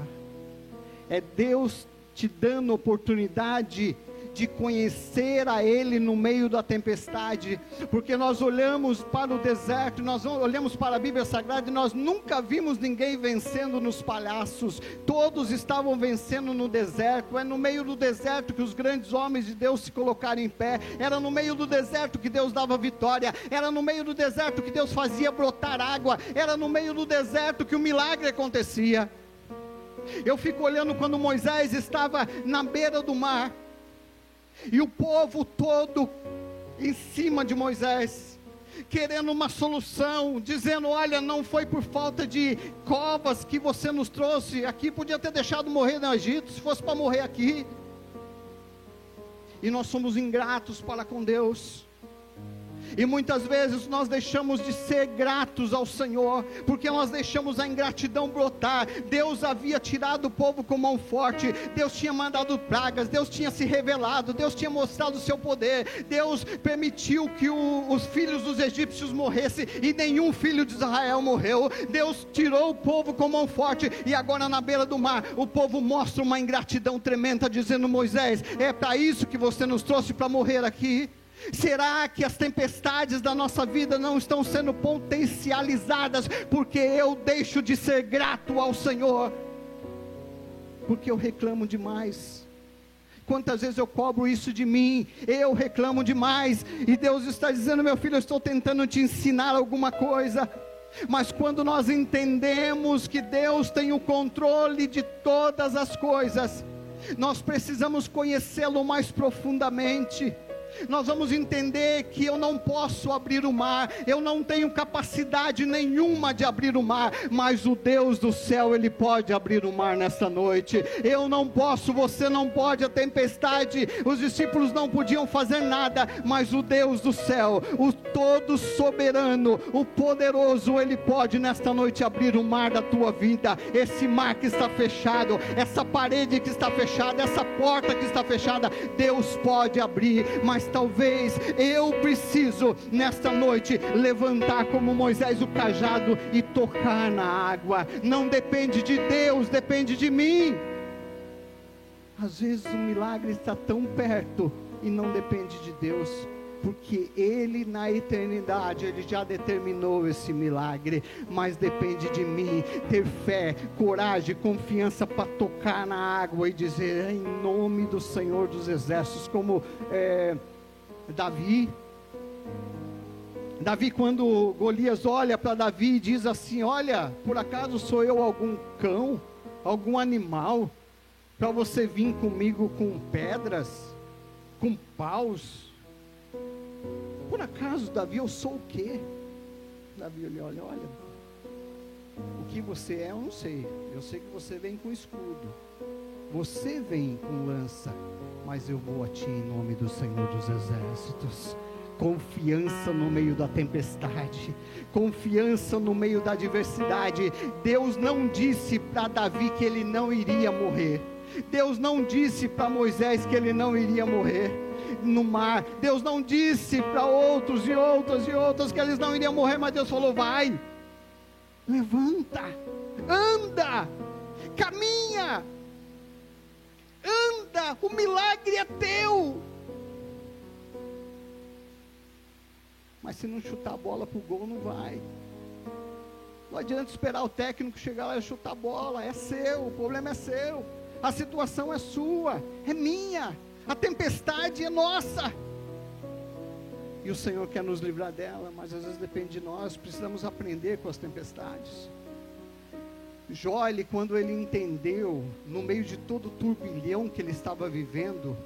É 1.10 1.20
Deus 1.20 1.88
te 2.14 2.28
dando 2.28 2.72
oportunidade 2.72 3.96
de 4.34 4.48
conhecer 4.48 5.48
a 5.48 5.62
Ele 5.62 6.00
no 6.00 6.16
meio 6.16 6.48
da 6.48 6.62
tempestade, 6.62 7.60
porque 7.90 8.16
nós 8.16 8.42
olhamos 8.42 9.02
para 9.04 9.32
o 9.32 9.38
deserto, 9.38 10.02
nós 10.02 10.26
olhamos 10.26 10.74
para 10.74 10.96
a 10.96 10.98
Bíblia 10.98 11.24
Sagrada 11.24 11.70
e 11.70 11.72
nós 11.72 11.92
nunca 11.92 12.42
vimos 12.42 12.76
ninguém 12.76 13.16
vencendo 13.16 13.80
nos 13.80 14.02
palhaços, 14.02 14.82
todos 15.06 15.52
estavam 15.52 15.96
vencendo 15.96 16.52
no 16.52 16.68
deserto. 16.68 17.38
É 17.38 17.44
no 17.44 17.56
meio 17.56 17.84
do 17.84 17.94
deserto 17.94 18.52
que 18.52 18.60
os 18.60 18.74
grandes 18.74 19.12
homens 19.12 19.46
de 19.46 19.54
Deus 19.54 19.82
se 19.82 19.92
colocaram 19.92 20.42
em 20.42 20.48
pé, 20.48 20.80
era 20.98 21.20
no 21.20 21.30
meio 21.30 21.54
do 21.54 21.66
deserto 21.66 22.18
que 22.18 22.28
Deus 22.28 22.52
dava 22.52 22.76
vitória, 22.76 23.32
era 23.48 23.70
no 23.70 23.82
meio 23.82 24.02
do 24.02 24.12
deserto 24.12 24.62
que 24.62 24.70
Deus 24.72 24.92
fazia 24.92 25.30
brotar 25.30 25.80
água, 25.80 26.18
era 26.34 26.56
no 26.56 26.68
meio 26.68 26.92
do 26.92 27.06
deserto 27.06 27.64
que 27.64 27.76
o 27.76 27.78
milagre 27.78 28.26
acontecia. 28.26 29.08
Eu 30.24 30.36
fico 30.36 30.64
olhando 30.64 30.94
quando 30.94 31.18
Moisés 31.18 31.72
estava 31.72 32.28
na 32.44 32.62
beira 32.62 33.00
do 33.00 33.14
mar, 33.14 33.52
e 34.72 34.80
o 34.80 34.88
povo 34.88 35.44
todo 35.44 36.08
em 36.78 36.92
cima 36.92 37.44
de 37.44 37.54
Moisés, 37.54 38.38
querendo 38.88 39.30
uma 39.30 39.48
solução, 39.48 40.40
dizendo: 40.40 40.88
Olha, 40.88 41.20
não 41.20 41.44
foi 41.44 41.64
por 41.64 41.82
falta 41.82 42.26
de 42.26 42.56
covas 42.84 43.44
que 43.44 43.58
você 43.58 43.92
nos 43.92 44.08
trouxe 44.08 44.64
aqui, 44.64 44.90
podia 44.90 45.18
ter 45.18 45.30
deixado 45.30 45.70
morrer 45.70 45.98
no 45.98 46.12
Egito, 46.12 46.50
se 46.50 46.60
fosse 46.60 46.82
para 46.82 46.94
morrer 46.94 47.20
aqui. 47.20 47.66
E 49.62 49.70
nós 49.70 49.86
somos 49.86 50.16
ingratos 50.16 50.80
para 50.82 51.04
com 51.04 51.24
Deus. 51.24 51.83
E 52.96 53.04
muitas 53.06 53.42
vezes 53.42 53.86
nós 53.86 54.08
deixamos 54.08 54.64
de 54.64 54.72
ser 54.72 55.06
gratos 55.06 55.72
ao 55.72 55.86
Senhor, 55.86 56.44
porque 56.66 56.90
nós 56.90 57.10
deixamos 57.10 57.58
a 57.58 57.66
ingratidão 57.66 58.28
brotar. 58.28 58.86
Deus 59.08 59.42
havia 59.42 59.80
tirado 59.80 60.26
o 60.26 60.30
povo 60.30 60.62
com 60.62 60.76
mão 60.76 60.98
forte, 60.98 61.52
Deus 61.74 61.92
tinha 61.92 62.12
mandado 62.12 62.58
pragas, 62.58 63.08
Deus 63.08 63.28
tinha 63.28 63.50
se 63.50 63.64
revelado, 63.64 64.32
Deus 64.32 64.54
tinha 64.54 64.70
mostrado 64.70 65.16
o 65.16 65.20
seu 65.20 65.36
poder, 65.38 66.04
Deus 66.08 66.44
permitiu 66.44 67.28
que 67.28 67.48
o, 67.48 67.86
os 67.90 68.06
filhos 68.06 68.42
dos 68.42 68.58
egípcios 68.58 69.12
morressem 69.12 69.66
e 69.82 69.92
nenhum 69.92 70.32
filho 70.32 70.64
de 70.64 70.74
Israel 70.74 71.20
morreu. 71.20 71.70
Deus 71.90 72.26
tirou 72.32 72.70
o 72.70 72.74
povo 72.74 73.12
com 73.14 73.28
mão 73.28 73.46
forte 73.46 73.90
e 74.06 74.14
agora 74.14 74.48
na 74.48 74.60
beira 74.60 74.86
do 74.86 74.98
mar 74.98 75.24
o 75.36 75.46
povo 75.46 75.80
mostra 75.80 76.22
uma 76.22 76.38
ingratidão 76.38 76.98
tremenda, 76.98 77.48
dizendo: 77.48 77.88
Moisés, 77.88 78.42
é 78.58 78.72
para 78.72 78.96
isso 78.96 79.26
que 79.26 79.38
você 79.38 79.66
nos 79.66 79.82
trouxe 79.82 80.12
para 80.12 80.28
morrer 80.28 80.64
aqui? 80.64 81.10
Será 81.52 82.08
que 82.08 82.24
as 82.24 82.36
tempestades 82.36 83.20
da 83.20 83.34
nossa 83.34 83.66
vida 83.66 83.98
não 83.98 84.18
estão 84.18 84.42
sendo 84.42 84.72
potencializadas 84.72 86.28
porque 86.50 86.78
eu 86.78 87.14
deixo 87.14 87.60
de 87.60 87.76
ser 87.76 88.02
grato 88.02 88.58
ao 88.58 88.72
Senhor? 88.72 89.32
Porque 90.86 91.10
eu 91.10 91.16
reclamo 91.16 91.66
demais. 91.66 92.44
Quantas 93.26 93.62
vezes 93.62 93.78
eu 93.78 93.86
cobro 93.86 94.28
isso 94.28 94.52
de 94.52 94.64
mim? 94.64 95.06
Eu 95.26 95.54
reclamo 95.54 96.04
demais. 96.04 96.64
E 96.86 96.96
Deus 96.96 97.24
está 97.24 97.50
dizendo: 97.50 97.82
meu 97.82 97.96
filho, 97.96 98.16
eu 98.16 98.18
estou 98.18 98.38
tentando 98.38 98.86
te 98.86 99.00
ensinar 99.00 99.54
alguma 99.54 99.90
coisa. 99.90 100.48
Mas 101.08 101.32
quando 101.32 101.64
nós 101.64 101.88
entendemos 101.88 103.08
que 103.08 103.20
Deus 103.20 103.70
tem 103.70 103.92
o 103.92 103.98
controle 103.98 104.86
de 104.86 105.02
todas 105.02 105.74
as 105.74 105.96
coisas, 105.96 106.64
nós 107.18 107.42
precisamos 107.42 108.06
conhecê-lo 108.06 108.84
mais 108.84 109.10
profundamente 109.10 110.34
nós 110.88 111.06
vamos 111.06 111.32
entender 111.32 112.04
que 112.04 112.24
eu 112.24 112.36
não 112.36 112.58
posso 112.58 113.12
abrir 113.12 113.44
o 113.44 113.52
mar, 113.52 113.90
eu 114.06 114.20
não 114.20 114.42
tenho 114.42 114.70
capacidade 114.70 115.64
nenhuma 115.66 116.32
de 116.32 116.44
abrir 116.44 116.76
o 116.76 116.82
mar, 116.82 117.12
mas 117.30 117.66
o 117.66 117.74
Deus 117.74 118.18
do 118.18 118.32
céu, 118.32 118.74
Ele 118.74 118.90
pode 118.90 119.32
abrir 119.32 119.64
o 119.64 119.72
mar 119.72 119.96
nessa 119.96 120.28
noite. 120.28 120.84
Eu 121.02 121.28
não 121.28 121.46
posso, 121.48 121.92
você 121.92 122.28
não 122.28 122.48
pode, 122.48 122.84
a 122.84 122.88
tempestade, 122.88 123.88
os 124.04 124.18
discípulos 124.18 124.72
não 124.72 124.88
podiam 124.88 125.26
fazer 125.26 125.60
nada, 125.60 126.08
mas 126.24 126.52
o 126.52 126.62
Deus 126.62 127.00
do 127.00 127.12
céu, 127.12 127.62
o 127.78 127.92
todo 127.92 128.56
soberano, 128.56 129.60
o 129.72 129.84
poderoso, 129.84 130.80
Ele 130.80 130.96
pode 130.96 131.38
nesta 131.38 131.72
noite 131.72 132.04
abrir 132.04 132.36
o 132.36 132.44
mar 132.44 132.70
da 132.70 132.82
tua 132.82 133.12
vida, 133.12 133.58
esse 133.72 134.06
mar 134.06 134.34
que 134.34 134.46
está 134.46 134.68
fechado, 134.68 135.38
essa 135.56 135.84
parede 135.84 136.40
que 136.40 136.50
está 136.50 136.70
fechada, 136.70 137.22
essa 137.22 137.44
porta 137.44 137.94
que 137.94 138.04
está 138.04 138.22
fechada, 138.22 138.70
Deus 138.96 139.36
pode 139.42 139.80
abrir, 139.80 140.24
mas 140.42 140.63
Mas 140.64 140.68
talvez 140.68 141.38
eu 141.58 141.92
preciso 142.00 142.74
nesta 142.90 143.30
noite 143.30 143.78
levantar 143.94 144.64
como 144.66 144.94
Moisés 144.94 145.42
o 145.42 145.46
cajado 145.48 146.16
e 146.32 146.40
tocar 146.40 147.10
na 147.10 147.24
água. 147.24 147.86
Não 148.02 148.26
depende 148.26 148.82
de 148.82 148.96
Deus, 148.96 149.48
depende 149.48 149.94
de 149.94 150.10
mim. 150.10 150.56
Às 152.22 152.40
vezes 152.40 152.64
o 152.64 152.76
milagre 152.76 153.32
está 153.32 153.54
tão 153.54 153.84
perto 153.84 154.50
e 154.82 154.88
não 154.88 155.12
depende 155.12 155.58
de 155.58 155.72
Deus 155.72 156.08
porque 156.64 157.10
Ele 157.14 157.66
na 157.66 157.92
eternidade, 157.92 158.86
Ele 158.86 159.02
já 159.02 159.22
determinou 159.22 160.08
esse 160.08 160.32
milagre, 160.32 161.02
mas 161.28 161.58
depende 161.58 162.08
de 162.08 162.24
mim 162.24 162.64
ter 162.88 163.04
fé, 163.04 163.54
coragem, 163.76 164.34
confiança 164.34 165.06
para 165.06 165.26
tocar 165.26 165.86
na 165.86 165.96
água 165.96 166.48
e 166.48 166.52
dizer 166.54 167.10
em 167.10 167.22
nome 167.42 167.86
do 167.86 168.00
Senhor 168.00 168.48
dos 168.48 168.66
Exércitos, 168.66 169.28
como 169.28 169.62
é, 169.90 170.36
Davi. 171.08 171.68
Davi, 173.60 173.90
quando 173.90 174.54
Golias 174.58 175.06
olha 175.06 175.38
para 175.38 175.54
Davi 175.54 175.96
e 175.96 176.00
diz 176.00 176.26
assim: 176.26 176.62
Olha, 176.62 177.12
por 177.24 177.38
acaso 177.38 177.78
sou 177.78 178.04
eu 178.04 178.22
algum 178.22 178.56
cão, 178.78 179.20
algum 179.62 179.98
animal, 179.98 180.70
para 181.38 181.50
você 181.50 181.86
vir 181.86 182.14
comigo 182.14 182.70
com 182.76 182.98
pedras, 183.10 183.94
com 184.60 184.76
paus? 184.96 185.72
Por 187.30 187.40
acaso, 187.40 187.90
Davi, 187.90 188.18
eu 188.18 188.28
sou 188.28 188.54
o 188.54 188.60
quê? 188.68 189.00
Davi 189.96 190.26
olha, 190.26 190.44
olha, 190.44 190.64
olha. 190.64 191.04
O 192.40 192.44
que 192.48 192.60
você 192.60 192.94
é, 192.94 193.10
eu 193.10 193.16
não 193.16 193.30
sei. 193.30 193.66
Eu 193.92 194.02
sei 194.02 194.20
que 194.20 194.32
você 194.32 194.58
vem 194.58 194.76
com 194.76 194.92
escudo. 194.92 195.48
Você 196.34 196.80
vem 196.80 197.16
com 197.16 197.46
lança. 197.46 197.94
Mas 198.44 198.68
eu 198.68 198.76
vou 198.76 199.04
a 199.04 199.08
ti 199.08 199.30
em 199.30 199.44
nome 199.44 199.76
do 199.76 199.88
Senhor 199.88 200.26
dos 200.34 200.48
Exércitos. 200.48 201.56
Confiança 201.96 202.92
no 202.92 203.08
meio 203.08 203.36
da 203.36 203.46
tempestade, 203.46 204.52
confiança 204.92 205.78
no 205.78 205.94
meio 205.94 206.20
da 206.20 206.32
adversidade. 206.32 207.32
Deus 207.62 207.96
não 207.96 208.26
disse 208.26 208.80
para 208.80 209.06
Davi 209.06 209.48
que 209.50 209.64
ele 209.64 209.84
não 209.84 210.12
iria 210.12 210.50
morrer. 210.50 211.00
Deus 211.52 211.78
não 211.78 212.02
disse 212.02 212.48
para 212.48 212.68
Moisés 212.68 213.24
que 213.26 213.36
ele 213.36 213.52
não 213.52 213.76
iria 213.76 214.04
morrer 214.04 214.50
no 215.04 215.22
mar. 215.22 215.64
Deus 215.80 216.02
não 216.02 216.20
disse 216.20 216.82
para 216.82 217.06
outros 217.06 217.64
e 217.68 217.74
outras 217.74 218.26
e 218.26 218.32
outras 218.32 218.72
que 218.72 218.80
eles 218.80 218.98
não 218.98 219.14
iriam 219.14 219.32
morrer, 219.32 219.56
mas 219.56 219.70
Deus 219.70 219.88
falou: 219.88 220.12
vai, 220.12 220.58
levanta, 221.68 222.42
anda, 223.08 223.88
caminha, 224.56 225.44
anda, 227.04 227.76
o 227.82 227.90
milagre 227.90 228.56
é 228.56 228.64
teu. 228.64 229.42
Mas 233.02 233.16
se 233.16 233.26
não 233.26 233.40
chutar 233.40 233.74
a 233.74 233.76
bola 233.76 234.06
para 234.06 234.18
o 234.18 234.22
gol, 234.22 234.46
não 234.46 234.60
vai. 234.60 235.00
Não 236.50 236.58
adianta 236.58 236.90
esperar 236.90 237.22
o 237.22 237.28
técnico 237.28 237.78
chegar 237.78 238.06
lá 238.06 238.16
e 238.16 238.22
chutar 238.22 238.52
a 238.52 238.54
bola. 238.54 239.04
É 239.04 239.12
seu, 239.12 239.66
o 239.66 239.70
problema 239.70 240.10
é 240.10 240.14
seu. 240.14 240.64
A 241.02 241.12
situação 241.12 241.72
é 241.72 241.78
sua, 241.78 242.42
é 242.66 242.72
minha. 242.72 243.36
A 243.66 243.74
tempestade 243.74 244.64
é 244.64 244.70
nossa. 244.70 245.32
E 247.04 247.10
o 247.10 247.14
Senhor 247.14 247.46
quer 247.48 247.62
nos 247.62 247.80
livrar 247.80 248.10
dela, 248.10 248.50
mas 248.50 248.72
às 248.72 248.82
vezes 248.82 248.98
depende 248.98 249.28
de 249.28 249.40
nós, 249.40 249.76
precisamos 249.76 250.24
aprender 250.24 250.78
com 250.78 250.88
as 250.88 250.96
tempestades. 250.96 251.90
Jó, 253.30 253.66
ele, 253.66 253.84
quando 253.84 254.18
ele 254.18 254.32
entendeu, 254.32 255.24
no 255.46 255.62
meio 255.62 255.82
de 255.82 255.96
todo 255.96 256.26
o 256.26 256.30
turbilhão 256.30 257.08
que 257.08 257.22
ele 257.22 257.30
estava 257.30 257.68
vivendo, 257.70 258.36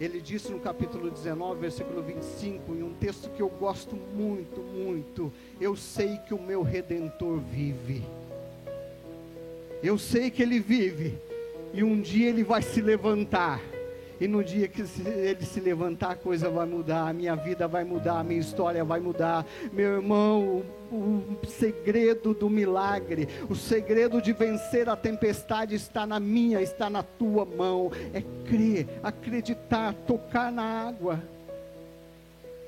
ele 0.00 0.20
disse 0.20 0.50
no 0.50 0.58
capítulo 0.58 1.08
19, 1.08 1.60
versículo 1.60 2.02
25, 2.02 2.74
em 2.74 2.82
um 2.82 2.92
texto 2.94 3.30
que 3.30 3.40
eu 3.40 3.48
gosto 3.48 3.94
muito, 3.94 4.60
muito: 4.60 5.32
Eu 5.60 5.76
sei 5.76 6.18
que 6.26 6.34
o 6.34 6.42
meu 6.42 6.62
redentor 6.62 7.38
vive. 7.38 8.02
Eu 9.82 9.98
sei 9.98 10.30
que 10.30 10.42
ele 10.42 10.58
vive, 10.58 11.16
e 11.72 11.84
um 11.84 12.00
dia 12.00 12.28
ele 12.28 12.42
vai 12.42 12.62
se 12.62 12.80
levantar 12.80 13.60
e 14.20 14.28
no 14.28 14.44
dia 14.44 14.68
que 14.68 14.82
ele 15.06 15.44
se 15.44 15.60
levantar, 15.60 16.10
a 16.12 16.16
coisa 16.16 16.48
vai 16.48 16.66
mudar, 16.66 17.08
a 17.08 17.12
minha 17.12 17.34
vida 17.34 17.66
vai 17.66 17.84
mudar, 17.84 18.20
a 18.20 18.24
minha 18.24 18.40
história 18.40 18.84
vai 18.84 19.00
mudar. 19.00 19.44
Meu 19.72 19.96
irmão, 19.96 20.62
o, 20.92 21.46
segredo 21.46 22.32
do 22.32 22.48
milagre, 22.48 23.28
o 23.48 23.56
segredo 23.56 24.22
de 24.22 24.32
vencer 24.32 24.88
a 24.88 24.96
tempestade 24.96 25.74
está 25.74 26.06
na 26.06 26.20
minha, 26.20 26.60
está 26.62 26.88
na 26.88 27.02
tua 27.02 27.44
mão. 27.44 27.90
É 28.12 28.22
crer, 28.48 28.86
acreditar, 29.02 29.94
tocar 30.06 30.52
na 30.52 30.62
água. 30.62 31.22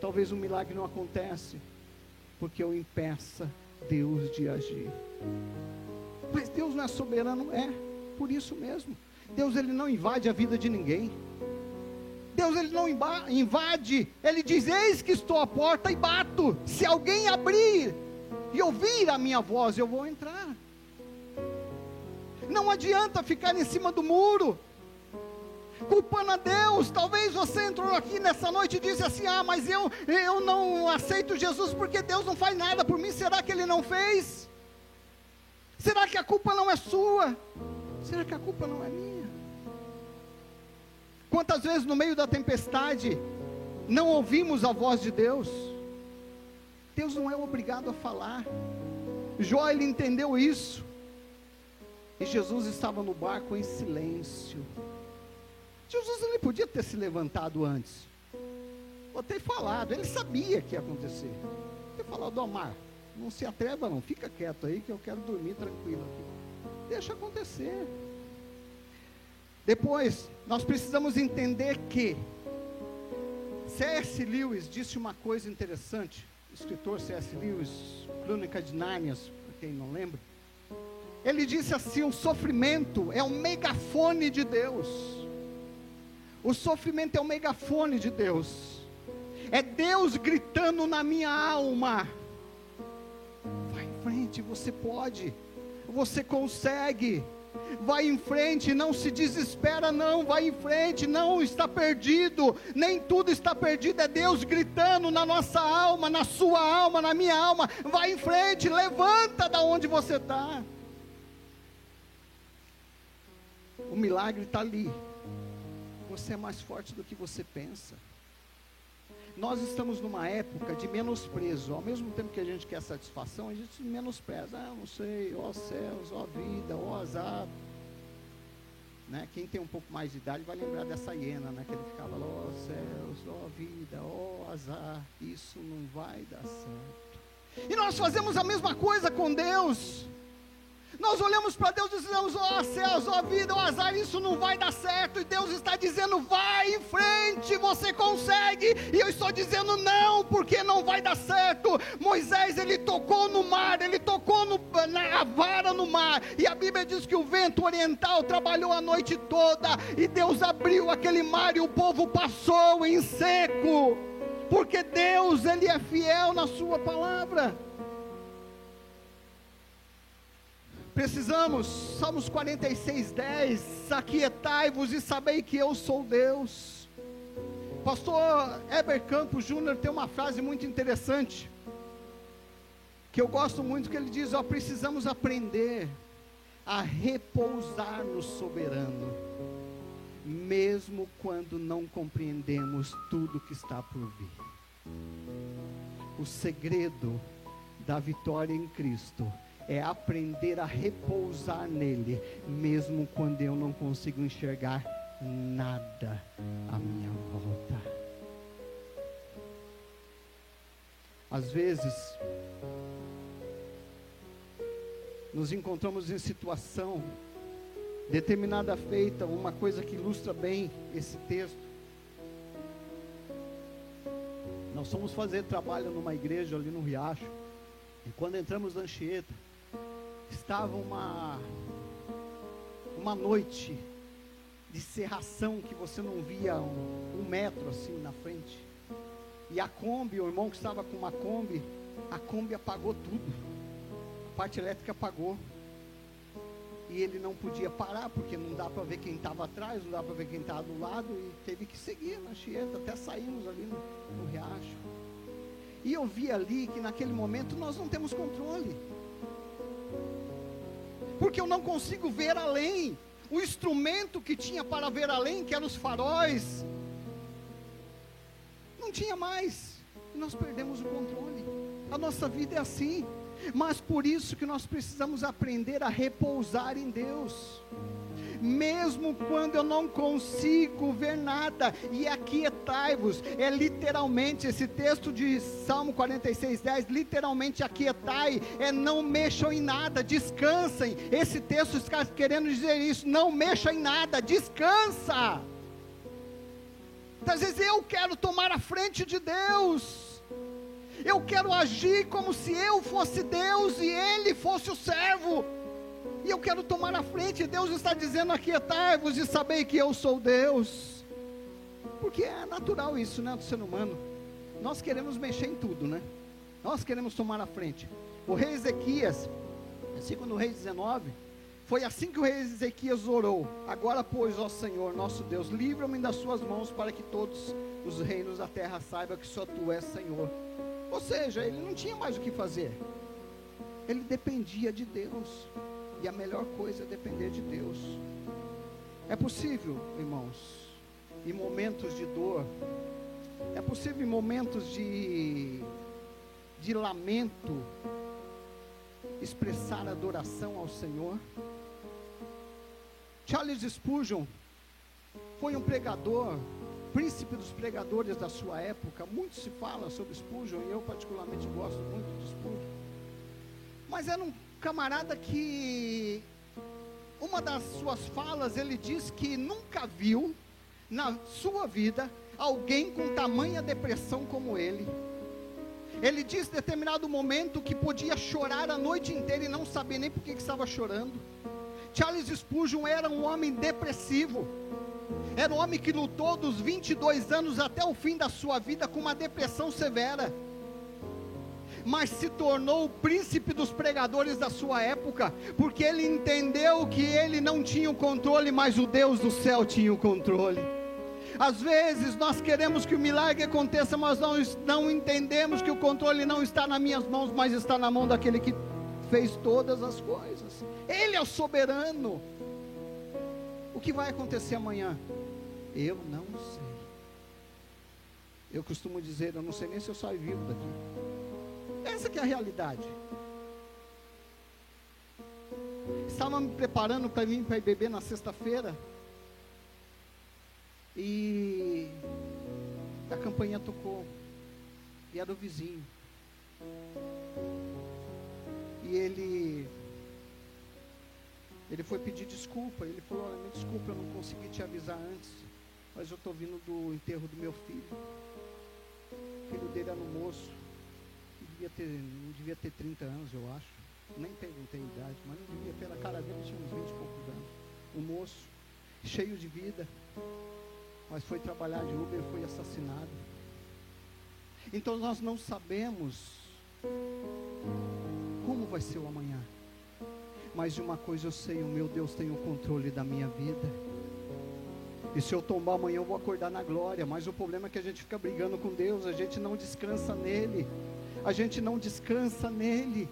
Talvez 0.01 0.33
o 0.33 0.37
milagre 0.37 0.75
não 0.75 0.85
acontece 0.85 1.57
porque 2.39 2.63
eu 2.63 2.75
impeça 2.75 3.49
Deus 3.89 4.31
de 4.33 4.49
agir. 4.49 4.91
Mas 6.33 6.49
Deus 6.49 6.75
não 6.75 6.85
é 6.85 6.89
soberano, 6.89 7.53
é 7.53 7.71
por 8.19 8.31
isso 8.31 8.55
mesmo. 8.55 8.97
Deus 9.35 9.57
ele 9.57 9.73
não 9.73 9.89
invade 9.89 10.29
a 10.29 10.33
vida 10.33 10.59
de 10.59 10.69
ninguém. 10.69 11.11
Deus 12.37 12.55
ele 12.55 12.69
não 12.69 12.87
invade, 12.87 14.07
ele 14.23 14.43
diz: 14.43 14.69
Eis 14.69 15.01
que 15.01 15.13
estou 15.13 15.41
à 15.41 15.47
porta 15.47 15.91
e 15.91 15.97
bato. 15.97 16.57
Se 16.67 16.85
alguém 16.85 17.29
abrir 17.29 17.95
e 18.53 18.61
ouvir 18.61 19.09
a 19.09 19.17
minha 19.17 19.41
voz, 19.41 19.79
eu 19.79 19.87
vou 19.87 20.07
entrar. 20.07 20.55
Não 22.49 22.71
adianta 22.71 23.23
ficar 23.23 23.57
em 23.57 23.65
cima 23.65 23.91
do 23.91 24.03
muro, 24.03 24.59
culpando 25.89 26.31
a 26.31 26.37
Deus. 26.37 26.91
Talvez 26.91 27.33
você 27.33 27.65
entrou 27.65 27.95
aqui 27.95 28.21
nessa 28.21 28.53
noite 28.53 28.77
e 28.77 28.81
disse 28.81 29.03
assim: 29.03 29.27
Ah, 29.27 29.43
mas 29.43 29.69
eu, 29.69 29.91
eu 30.07 30.41
não 30.43 30.91
aceito 30.91 31.39
Jesus 31.39 31.73
porque 31.73 32.03
Deus 32.03 32.27
não 32.27 32.37
faz 32.37 32.55
nada 32.55 32.85
por 32.85 32.99
mim. 32.99 33.13
Será 33.13 33.43
que 33.43 33.51
Ele 33.51 33.65
não 33.65 33.83
fez? 33.83 34.47
Será 35.79 36.07
que 36.07 36.19
a 36.19 36.25
culpa 36.25 36.55
não 36.55 36.71
é 36.71 36.77
sua? 36.77 37.35
Será 38.03 38.27
que 38.27 38.35
a 38.35 38.39
culpa 38.39 38.67
não 38.67 38.85
é 38.85 38.89
minha? 38.89 39.16
Quantas 41.37 41.65
vezes 41.65 41.85
no 41.85 41.95
meio 41.95 42.17
da 42.17 42.27
tempestade 42.27 43.19
não 43.87 44.09
ouvimos 44.09 44.65
a 44.65 44.73
voz 44.73 45.03
de 45.03 45.11
Deus? 45.11 45.51
Deus 46.95 47.15
não 47.15 47.31
é 47.31 47.37
obrigado 47.37 47.91
a 47.91 47.93
falar. 47.93 48.43
Jó 49.39 49.69
ele 49.69 49.85
entendeu 49.85 50.39
isso. 50.39 50.83
E 52.19 52.25
Jesus 52.25 52.65
estava 52.65 53.03
no 53.03 53.13
barco 53.13 53.55
em 53.55 53.63
silêncio. 53.63 54.65
Jesus 55.91 56.23
ele 56.23 56.39
podia 56.39 56.67
ter 56.67 56.83
se 56.83 56.97
levantado 56.97 57.67
antes. 57.67 58.09
Ou 59.13 59.23
ter 59.23 59.39
falado, 59.39 59.93
ele 59.93 60.07
sabia 60.07 60.63
que 60.63 60.75
ia 60.75 60.79
acontecer. 60.79 61.35
Ter 61.99 62.05
falado, 62.05 62.39
Omar, 62.39 62.73
não 63.15 63.31
se 63.31 63.45
atreva 63.45 63.91
não, 63.91 64.01
fica 64.01 64.31
quieto 64.31 64.65
aí 64.65 64.81
que 64.81 64.91
eu 64.91 64.99
quero 65.05 65.21
dormir 65.21 65.53
tranquilo 65.53 66.01
aqui. 66.01 66.89
Deixa 66.89 67.13
acontecer. 67.13 67.87
Depois, 69.67 70.31
nós 70.47 70.63
precisamos 70.63 71.17
entender 71.17 71.77
que 71.91 72.17
C.S. 73.67 74.25
Lewis 74.25 74.71
disse 74.71 74.97
uma 74.97 75.13
coisa 75.13 75.51
interessante. 75.51 76.25
O 76.53 76.55
escritor 76.55 77.01
C.S. 77.01 77.35
Lewis, 77.35 77.69
Crônica 78.25 78.63
de 78.63 78.73
Nárnias, 78.73 79.19
para 79.45 79.55
quem 79.59 79.73
não 79.73 79.91
lembra. 79.91 80.21
Ele 81.25 81.45
disse 81.45 81.75
assim: 81.75 82.05
o 82.05 82.13
sofrimento 82.13 83.11
é 83.11 83.25
o 83.25 83.29
megafone 83.29 84.31
de 84.31 84.45
Deus. 84.45 84.87
O 86.45 86.55
sofrimento 86.55 87.17
é 87.17 87.21
o 87.21 87.25
megafone 87.25 87.99
de 87.99 88.09
Deus. 88.09 88.81
É 89.51 89.63
Deus 89.63 90.17
gritando 90.17 90.87
na 90.87 91.03
minha 91.03 91.29
alma. 91.29 92.09
Vai 93.73 93.85
em 93.85 94.03
frente, 94.05 94.41
você 94.43 94.71
pode. 94.71 95.35
Você 95.89 96.23
consegue. 96.23 97.25
Vai 97.81 98.07
em 98.07 98.19
frente, 98.19 98.75
não 98.75 98.93
se 98.93 99.11
desespera, 99.11 99.91
não. 99.93 100.25
Vai 100.25 100.49
em 100.49 100.53
frente, 100.53 101.07
não 101.07 101.43
está 101.43 101.67
perdido. 101.67 102.57
Nem 102.75 103.01
tudo 103.01 103.31
está 103.31 103.55
perdido. 103.55 104.01
É 104.01 104.09
Deus 104.09 104.45
gritando 104.45 105.11
na 105.11 105.25
nossa 105.25 105.61
alma, 105.61 106.11
na 106.11 106.25
sua 106.25 106.61
alma, 106.61 107.01
na 107.03 107.15
minha 107.15 107.37
alma. 107.37 107.69
Vai 107.85 108.13
em 108.13 108.19
frente, 108.19 108.69
levanta 108.69 109.49
da 109.49 109.63
onde 109.63 109.87
você 109.87 110.17
está. 110.17 110.63
O 113.91 113.97
milagre 113.97 114.43
está 114.43 114.61
ali. 114.61 114.91
Você 116.11 116.33
é 116.33 116.37
mais 116.37 116.61
forte 116.61 116.95
do 116.95 117.05
que 117.05 117.15
você 117.15 117.45
pensa. 117.45 117.95
Nós 119.37 119.61
estamos 119.61 120.01
numa 120.01 120.27
época 120.27 120.75
de 120.75 120.89
menosprezo. 120.89 121.75
Ao 121.75 121.83
mesmo 121.83 122.11
tempo 122.13 122.31
que 122.31 122.41
a 122.41 122.45
gente 122.45 122.67
quer 122.67 122.81
satisfação, 122.81 123.51
a 123.51 123.55
gente 123.55 123.83
menospreza. 123.83 124.57
Ah, 124.57 124.75
não 124.75 124.87
sei, 124.87 125.35
ó 125.37 125.53
céus, 125.53 126.11
ó 126.11 126.25
vida, 126.25 126.75
ó 126.75 127.01
azar. 127.01 127.47
Né? 129.09 129.29
Quem 129.35 129.47
tem 129.47 129.61
um 129.61 129.67
pouco 129.67 129.93
mais 129.93 130.11
de 130.11 130.19
idade 130.19 130.43
vai 130.43 130.57
lembrar 130.57 130.85
dessa 130.85 131.15
hiena, 131.15 131.51
né? 131.51 131.65
Que 131.67 131.75
ele 131.75 131.85
ficava 131.85 132.17
lá, 132.17 132.27
ó 132.27 132.51
céus, 132.67 133.19
ó 133.29 133.47
vida, 133.57 134.01
ó 134.03 134.51
azar. 134.51 135.05
Isso 135.21 135.59
não 135.59 135.87
vai 135.95 136.23
dar 136.31 136.43
certo. 136.43 137.71
E 137.71 137.77
nós 137.77 137.99
fazemos 137.99 138.37
a 138.39 138.43
mesma 138.43 138.75
coisa 138.75 139.11
com 139.11 139.33
Deus. 139.33 140.07
Nós 140.99 141.21
olhamos 141.21 141.57
para 141.57 141.71
Deus 141.71 141.93
e 141.93 141.97
dizemos: 141.97 142.35
ó 142.37 142.59
oh, 142.59 142.65
céus, 142.65 143.09
ó 143.09 143.21
oh, 143.21 143.27
vida, 143.27 143.55
ó 143.55 143.57
oh, 143.57 143.61
azar, 143.61 143.97
isso 143.97 144.21
não 144.21 144.39
vai 144.39 144.57
dar 144.57 144.73
certo. 144.73 145.21
E 145.21 145.25
Deus 145.25 145.51
está 145.51 145.77
dizendo: 145.77 146.21
vai 146.21 146.75
em 146.75 146.81
frente, 146.81 147.57
você 147.57 147.93
consegue. 147.93 148.75
E 148.93 149.01
eu 149.01 149.09
estou 149.09 149.31
dizendo: 149.33 149.77
não, 149.77 150.25
porque 150.25 150.63
não 150.63 150.85
vai 150.85 151.01
dar 151.01 151.17
certo. 151.17 151.79
Moisés, 152.01 152.59
ele 152.59 152.79
tocou 152.79 153.29
no 153.29 153.45
mar, 153.45 153.81
ele 153.83 153.99
tocou 153.99 154.45
no, 154.45 154.61
na 154.89 155.25
vara 155.25 155.73
no 155.73 155.87
mar. 155.87 156.23
E 156.39 156.47
a 156.47 156.55
Bíblia 156.55 156.85
diz 156.85 157.07
que 157.07 157.17
o 157.17 157.25
vento 157.25 157.65
oriental 157.65 158.23
trabalhou 158.23 158.73
a 158.73 158.81
noite 158.81 159.17
toda. 159.17 159.71
E 159.97 160.09
Deus 160.09 160.43
abriu 160.43 160.91
aquele 160.91 161.23
mar 161.23 161.57
e 161.57 161.61
o 161.61 161.69
povo 161.69 162.07
passou 162.07 162.85
em 162.87 163.03
seco. 163.03 163.97
Porque 164.49 164.83
Deus, 164.83 165.45
Ele 165.45 165.67
é 165.67 165.79
fiel 165.79 166.33
na 166.33 166.47
Sua 166.47 166.79
palavra. 166.79 167.66
Precisamos, 170.97 171.67
Salmos 172.01 172.27
46, 172.31 173.13
10, 173.13 173.93
aquietai-vos 173.93 174.95
e 174.95 175.01
sabei 175.03 175.43
que 175.43 175.59
eu 175.59 175.75
sou 175.75 176.03
Deus. 176.03 176.89
Pastor 177.85 178.63
Heber 178.71 179.03
Campos 179.03 179.45
Júnior 179.45 179.77
tem 179.77 179.91
uma 179.91 180.09
frase 180.09 180.41
muito 180.41 180.65
interessante, 180.65 181.51
que 183.13 183.21
eu 183.21 183.29
gosto 183.29 183.63
muito, 183.63 183.91
que 183.91 183.97
ele 183.99 184.09
diz, 184.09 184.33
ó, 184.33 184.43
precisamos 184.43 185.07
aprender 185.07 185.87
a 186.65 186.81
repousar 186.81 188.03
no 188.03 188.23
soberano, 188.23 189.13
mesmo 190.25 191.07
quando 191.19 191.59
não 191.59 191.87
compreendemos 191.87 192.97
tudo 193.11 193.39
que 193.39 193.53
está 193.53 193.83
por 193.83 194.01
vir. 194.01 194.93
O 196.19 196.25
segredo 196.25 197.21
da 197.87 197.99
vitória 197.99 198.55
em 198.55 198.67
Cristo 198.69 199.31
é 199.69 199.83
aprender 199.83 200.61
a 200.61 200.65
repousar 200.65 201.69
nele, 201.69 202.21
mesmo 202.47 203.07
quando 203.15 203.41
eu 203.41 203.55
não 203.57 203.73
consigo 203.73 204.21
enxergar 204.21 204.85
nada 205.21 206.23
à 206.71 206.79
minha 206.79 207.11
volta. 207.33 207.97
Às 211.31 211.51
vezes, 211.51 212.17
nos 215.35 215.53
encontramos 215.53 216.11
em 216.11 216.19
situação 216.19 217.03
determinada 218.09 218.77
feita, 218.77 219.27
uma 219.27 219.51
coisa 219.51 219.83
que 219.83 219.97
ilustra 219.97 220.33
bem 220.33 220.71
esse 220.95 221.17
texto. 221.29 221.67
Nós 224.75 224.91
fomos 224.91 225.13
fazer 225.13 225.43
trabalho 225.43 225.91
numa 225.91 226.15
igreja 226.15 226.55
ali 226.55 226.71
no 226.71 226.81
Riacho, 226.81 227.27
e 228.07 228.11
quando 228.11 228.37
entramos 228.37 228.77
na 228.77 228.83
Anchieta, 228.83 229.35
estava 230.31 230.77
uma 230.77 231.39
uma 233.07 233.15
noite 233.15 233.79
de 234.73 234.81
serração 234.81 235.61
que 235.63 235.75
você 235.75 236.03
não 236.03 236.21
via 236.23 236.57
um, 236.57 237.21
um, 237.21 237.25
metro 237.29 237.69
assim 237.69 237.97
na 238.03 238.11
frente. 238.11 238.59
E 239.49 239.61
a 239.61 239.69
Kombi, 239.69 240.21
o 240.21 240.27
irmão 240.27 240.51
que 240.51 240.57
estava 240.57 240.83
com 240.83 240.97
uma 240.97 241.13
Kombi, 241.13 241.63
a 242.11 242.19
Kombi 242.19 242.55
apagou 242.55 242.95
tudo. 242.95 243.33
A 244.33 244.37
parte 244.37 244.59
elétrica 244.59 244.93
apagou. 244.93 245.37
E 246.91 247.01
ele 247.01 247.19
não 247.19 247.35
podia 247.35 247.71
parar, 247.71 248.09
porque 248.11 248.37
não 248.37 248.55
dá 248.55 248.69
para 248.69 248.83
ver 248.83 248.99
quem 248.99 249.15
estava 249.15 249.45
atrás, 249.45 249.85
não 249.85 249.93
dá 249.93 250.03
para 250.03 250.15
ver 250.15 250.27
quem 250.27 250.41
estava 250.41 250.63
do 250.63 250.79
lado, 250.79 251.09
e 251.11 251.33
teve 251.45 251.65
que 251.65 251.79
seguir 251.79 252.19
na 252.19 252.35
Chieta, 252.35 252.77
até 252.77 252.97
saímos 252.97 253.47
ali 253.47 253.63
no, 253.63 253.79
no 254.17 254.31
riacho. 254.31 254.77
E 255.85 255.93
eu 255.93 256.05
vi 256.07 256.31
ali 256.31 256.67
que 256.67 256.81
naquele 256.81 257.13
momento 257.13 257.57
nós 257.57 257.77
não 257.77 257.89
temos 257.89 258.13
controle 258.13 258.75
porque 261.19 261.41
eu 261.41 261.47
não 261.47 261.61
consigo 261.61 262.11
ver 262.11 262.37
além. 262.37 262.97
O 263.31 263.41
instrumento 263.41 264.21
que 264.21 264.37
tinha 264.37 264.63
para 264.63 264.89
ver 264.89 265.11
além, 265.11 265.45
que 265.45 265.55
eram 265.55 265.67
os 265.67 265.75
faróis, 265.75 266.65
não 268.79 268.93
tinha 268.93 269.17
mais. 269.17 269.77
E 270.15 270.19
nós 270.19 270.35
perdemos 270.35 270.81
o 270.81 270.85
controle. 270.85 271.45
A 271.91 271.99
nossa 271.99 272.29
vida 272.29 272.55
é 272.55 272.59
assim. 272.59 273.05
Mas 273.55 273.81
por 273.81 274.07
isso 274.07 274.37
que 274.37 274.47
nós 274.47 274.67
precisamos 274.67 275.23
aprender 275.23 275.83
a 275.83 275.89
repousar 275.89 276.79
em 276.79 276.91
Deus 276.91 277.63
mesmo 278.47 279.15
quando 279.29 279.57
eu 279.57 279.63
não 279.63 279.89
consigo 279.89 280.93
ver 280.93 281.17
nada, 281.17 281.75
e 281.91 282.07
aquietai-vos, 282.07 283.23
é 283.37 283.51
literalmente, 283.51 284.47
esse 284.47 284.67
texto 284.67 285.13
de 285.13 285.41
Salmo 285.41 285.93
46, 285.93 286.61
10, 286.61 286.87
literalmente 286.89 287.63
aquietai, 287.63 288.41
é 288.59 288.71
não 288.71 289.03
mexam 289.03 289.53
em 289.53 289.61
nada, 289.61 290.03
descansem, 290.03 290.97
esse 291.11 291.41
texto 291.41 291.77
está 291.77 292.05
querendo 292.05 292.49
dizer 292.49 292.77
isso, 292.77 293.07
não 293.07 293.31
mexa 293.33 293.73
em 293.73 293.79
nada, 293.79 294.23
descansa, 294.23 295.43
às 297.27 297.41
vezes 297.41 297.59
eu 297.59 297.83
quero 297.83 298.15
tomar 298.15 298.53
a 298.53 298.59
frente 298.59 299.05
de 299.05 299.19
Deus, 299.19 300.23
eu 301.05 301.21
quero 301.21 301.53
agir 301.53 302.07
como 302.07 302.33
se 302.33 302.53
eu 302.53 302.81
fosse 302.81 303.23
Deus 303.23 303.79
e 303.79 303.89
Ele 303.89 304.33
fosse 304.35 304.71
o 304.71 304.77
servo, 304.77 305.45
eu 306.37 306.41
quero 306.41 306.63
tomar 306.63 306.95
a 306.95 307.03
frente. 307.03 307.47
Deus 307.47 307.71
está 307.71 307.95
dizendo: 307.95 308.33
aquietai-vos 308.33 309.17
e 309.17 309.27
sabei 309.27 309.65
que 309.65 309.77
eu 309.79 309.95
sou 309.95 310.21
Deus. 310.21 311.03
Porque 312.01 312.25
é 312.25 312.45
natural 312.45 312.99
isso, 312.99 313.23
né, 313.23 313.35
do 313.35 313.43
ser 313.43 313.57
humano. 313.57 313.97
Nós 314.61 314.83
queremos 314.83 315.17
mexer 315.17 315.47
em 315.47 315.55
tudo, 315.55 315.87
né? 315.87 316.03
Nós 316.63 316.85
queremos 316.85 317.15
tomar 317.15 317.41
a 317.41 317.47
frente. 317.47 317.89
O 318.29 318.35
rei 318.35 318.53
Ezequias, 318.53 319.29
segundo 320.03 320.35
o 320.35 320.37
rei 320.37 320.51
19, 320.51 321.11
foi 321.67 321.85
assim 321.85 322.09
que 322.09 322.19
o 322.19 322.23
rei 322.23 322.41
Ezequias 322.41 323.09
orou. 323.09 323.47
Agora, 323.67 324.05
pois, 324.05 324.39
ó 324.39 324.49
Senhor, 324.49 324.95
nosso 324.95 325.23
Deus, 325.23 325.49
livra-me 325.49 325.99
das 325.99 326.17
suas 326.17 326.43
mãos 326.43 326.71
para 326.71 326.93
que 326.93 327.03
todos 327.05 327.55
os 327.87 328.01
reinos 328.01 328.39
da 328.39 328.47
terra 328.47 328.81
saibam 328.91 329.17
que 329.17 329.27
só 329.27 329.47
tu 329.47 329.73
és 329.73 329.85
Senhor. 329.85 330.29
Ou 330.91 331.01
seja, 331.01 331.45
ele 331.45 331.61
não 331.61 331.73
tinha 331.73 331.97
mais 331.97 332.17
o 332.19 332.21
que 332.21 332.31
fazer. 332.31 332.73
Ele 333.89 334.01
dependia 334.01 334.73
de 334.73 334.85
Deus. 334.85 335.49
A 336.09 336.13
melhor 336.13 336.45
coisa 336.57 336.85
é 336.85 336.87
depender 336.87 337.31
de 337.31 337.41
Deus. 337.41 337.77
É 339.09 339.17
possível, 339.17 339.77
irmãos, 339.99 340.37
em 341.25 341.33
momentos 341.33 341.97
de 341.97 342.07
dor, 342.07 342.45
é 343.57 343.61
possível 343.61 344.07
em 344.07 344.09
momentos 344.09 344.73
de, 344.73 345.61
de 346.61 346.75
lamento, 346.75 347.61
expressar 349.21 349.89
adoração 349.89 350.57
ao 350.59 350.69
Senhor. 350.69 351.19
Charles 353.27 353.63
Spurgeon 353.63 354.25
foi 355.41 355.57
um 355.57 355.61
pregador, 355.61 356.39
príncipe 356.93 357.35
dos 357.35 357.51
pregadores 357.51 358.17
da 358.17 358.29
sua 358.29 358.61
época. 358.61 359.05
Muito 359.07 359.35
se 359.35 359.51
fala 359.51 359.91
sobre 359.91 360.15
Spurgeon 360.15 360.61
e 360.69 360.71
eu 360.71 360.81
particularmente 360.83 361.49
gosto 361.49 361.81
muito 361.81 362.07
de 362.21 362.31
Spurgeon. 362.31 362.77
Mas 363.89 364.07
era 364.07 364.23
um 364.23 364.33
camarada 364.67 365.15
que, 365.15 366.21
uma 367.21 367.41
das 367.41 367.63
suas 367.79 368.01
falas, 368.09 368.57
ele 368.57 368.77
diz 368.77 369.13
que 369.13 369.37
nunca 369.37 369.87
viu 369.87 370.35
na 370.91 371.17
sua 371.25 371.69
vida 371.69 372.11
alguém 372.37 372.91
com 372.91 373.15
tamanha 373.15 373.63
depressão 373.63 374.27
como 374.27 374.59
ele. 374.59 374.85
Ele 376.03 376.25
diz 376.25 376.49
em 376.49 376.51
determinado 376.51 377.09
momento 377.09 377.63
que 377.63 377.77
podia 377.77 378.17
chorar 378.17 378.69
a 378.69 378.77
noite 378.77 379.13
inteira 379.13 379.45
e 379.45 379.49
não 379.49 379.65
saber 379.65 379.99
nem 379.99 380.11
por 380.11 380.21
que 380.21 380.33
estava 380.33 380.67
chorando. 380.67 381.15
Charles 381.95 382.27
Spurgeon 382.27 382.89
era 382.89 383.09
um 383.09 383.23
homem 383.23 383.53
depressivo. 383.53 384.49
Era 385.37 385.55
um 385.55 385.59
homem 385.59 385.79
que 385.79 385.93
lutou 385.93 386.37
dos 386.37 386.61
22 386.61 387.31
anos 387.31 387.61
até 387.61 387.85
o 387.85 387.95
fim 387.95 388.17
da 388.17 388.29
sua 388.29 388.59
vida 388.59 388.89
com 388.89 388.99
uma 388.99 389.15
depressão 389.15 389.71
severa 389.71 390.35
mas 391.87 392.11
se 392.11 392.29
tornou 392.29 392.87
o 392.87 392.89
príncipe 392.89 393.55
dos 393.55 393.73
pregadores 393.73 394.37
da 394.37 394.51
sua 394.51 394.83
época, 394.83 395.33
porque 395.57 395.85
ele 395.85 396.05
entendeu 396.05 396.85
que 396.89 397.03
ele 397.03 397.41
não 397.41 397.63
tinha 397.63 397.89
o 397.89 397.95
controle, 397.95 398.51
mas 398.51 398.77
o 398.77 398.89
Deus 398.89 399.21
do 399.21 399.31
céu 399.31 399.65
tinha 399.65 399.93
o 399.93 399.97
controle. 399.97 400.61
Às 401.39 401.63
vezes 401.63 402.17
nós 402.17 402.41
queremos 402.41 402.85
que 402.85 402.97
o 402.97 402.99
milagre 402.99 403.45
aconteça, 403.45 403.97
mas 403.97 404.19
nós 404.19 404.59
não 404.67 404.91
entendemos 404.91 405.63
que 405.63 405.71
o 405.71 405.77
controle 405.77 406.27
não 406.27 406.43
está 406.43 406.67
nas 406.67 406.81
minhas 406.81 407.07
mãos, 407.07 407.31
mas 407.31 407.53
está 407.53 407.79
na 407.79 407.89
mão 407.89 408.09
daquele 408.09 408.41
que 408.41 408.53
fez 409.09 409.37
todas 409.37 409.81
as 409.81 410.01
coisas. 410.01 410.65
Ele 410.89 411.15
é 411.15 411.21
o 411.21 411.27
soberano. 411.27 412.21
O 413.73 413.79
que 413.79 413.93
vai 413.93 414.11
acontecer 414.11 414.57
amanhã? 414.57 414.99
Eu 415.73 415.97
não 416.11 416.25
sei. 416.53 416.63
Eu 418.53 418.65
costumo 418.65 419.01
dizer, 419.01 419.37
eu 419.37 419.43
não 419.43 419.53
sei 419.53 419.69
nem 419.69 419.79
se 419.79 419.89
eu 419.89 419.95
saio 419.95 420.19
vivo 420.19 420.45
daqui. 420.47 420.96
Essa 421.87 422.11
que 422.11 422.19
é 422.19 422.23
a 422.23 422.25
realidade. 422.25 422.83
Estava 426.09 426.41
me 426.41 426.55
preparando 426.55 427.09
para 427.09 427.25
vir 427.25 427.45
para 427.45 427.59
ir 427.59 427.61
beber 427.61 427.89
na 427.89 428.01
sexta-feira. 428.01 428.77
E 430.97 431.89
a 433.11 433.17
campanha 433.17 433.61
tocou. 433.61 434.05
E 435.15 435.21
era 435.21 435.31
o 435.31 435.35
vizinho. 435.37 435.83
E 438.83 438.97
ele 438.97 439.69
Ele 441.71 441.83
foi 441.83 441.99
pedir 441.99 442.27
desculpa. 442.27 442.85
Ele 442.85 443.01
falou: 443.03 443.27
Olha, 443.27 443.43
me 443.43 443.51
desculpa, 443.51 443.91
eu 443.91 443.95
não 443.95 444.13
consegui 444.13 444.49
te 444.49 444.63
avisar 444.63 444.99
antes. 444.99 445.31
Mas 445.95 446.11
eu 446.11 446.17
estou 446.17 446.33
vindo 446.33 446.61
do 446.67 446.93
enterro 446.93 447.29
do 447.29 447.37
meu 447.37 447.53
filho. 447.53 447.85
O 449.13 449.51
filho 449.51 449.69
dele 449.69 449.91
era 449.91 449.99
um 449.99 450.25
moço. 450.25 450.51
Devia 451.57 451.71
ter, 451.75 451.87
não 451.87 452.33
devia 452.33 452.55
ter 452.55 452.71
30 452.71 453.05
anos, 453.07 453.33
eu 453.33 453.41
acho. 453.57 453.67
Nem 454.19 454.31
a 454.31 454.77
idade, 454.77 455.17
mas 455.25 455.39
não 455.39 455.57
devia. 455.57 455.73
Pela 455.81 455.97
cara 455.97 456.21
dele 456.21 456.39
tinha 456.45 456.59
uns 456.61 456.71
20 456.71 456.91
e 456.91 456.93
poucos 456.93 457.29
anos. 457.29 457.49
Um 457.97 458.01
moço, 458.03 458.47
cheio 459.03 459.39
de 459.39 459.49
vida. 459.49 459.89
Mas 461.11 461.25
foi 461.25 461.39
trabalhar 461.39 461.83
de 461.83 461.95
Uber 461.95 462.21
e 462.21 462.31
foi 462.31 462.45
assassinado. 462.45 463.09
Então 464.71 464.99
nós 464.99 465.23
não 465.23 465.39
sabemos 465.39 466.41
como 468.45 468.67
vai 468.67 468.83
ser 468.83 468.99
o 468.99 469.07
amanhã. 469.07 469.41
Mas 470.55 470.75
de 470.75 470.83
uma 470.83 470.99
coisa 470.99 471.29
eu 471.29 471.33
sei, 471.33 471.63
o 471.63 471.67
meu 471.67 471.89
Deus 471.89 472.15
tem 472.15 472.31
o 472.31 472.37
controle 472.37 472.91
da 472.91 473.03
minha 473.03 473.29
vida. 473.29 473.73
E 475.15 475.23
se 475.23 475.35
eu 475.35 475.41
tombar 475.41 475.77
amanhã 475.77 475.97
eu 475.97 476.05
vou 476.05 476.17
acordar 476.17 476.51
na 476.51 476.63
glória. 476.63 477.07
Mas 477.07 477.27
o 477.27 477.33
problema 477.33 477.67
é 477.69 477.71
que 477.71 477.79
a 477.79 477.83
gente 477.83 478.03
fica 478.03 478.19
brigando 478.19 478.59
com 478.59 478.75
Deus, 478.75 479.07
a 479.07 479.13
gente 479.13 479.41
não 479.41 479.57
descansa 479.57 480.15
nele. 480.15 480.67
A 481.27 481.33
gente 481.33 481.61
não 481.61 481.77
descansa 481.77 482.49
nele. 482.49 483.09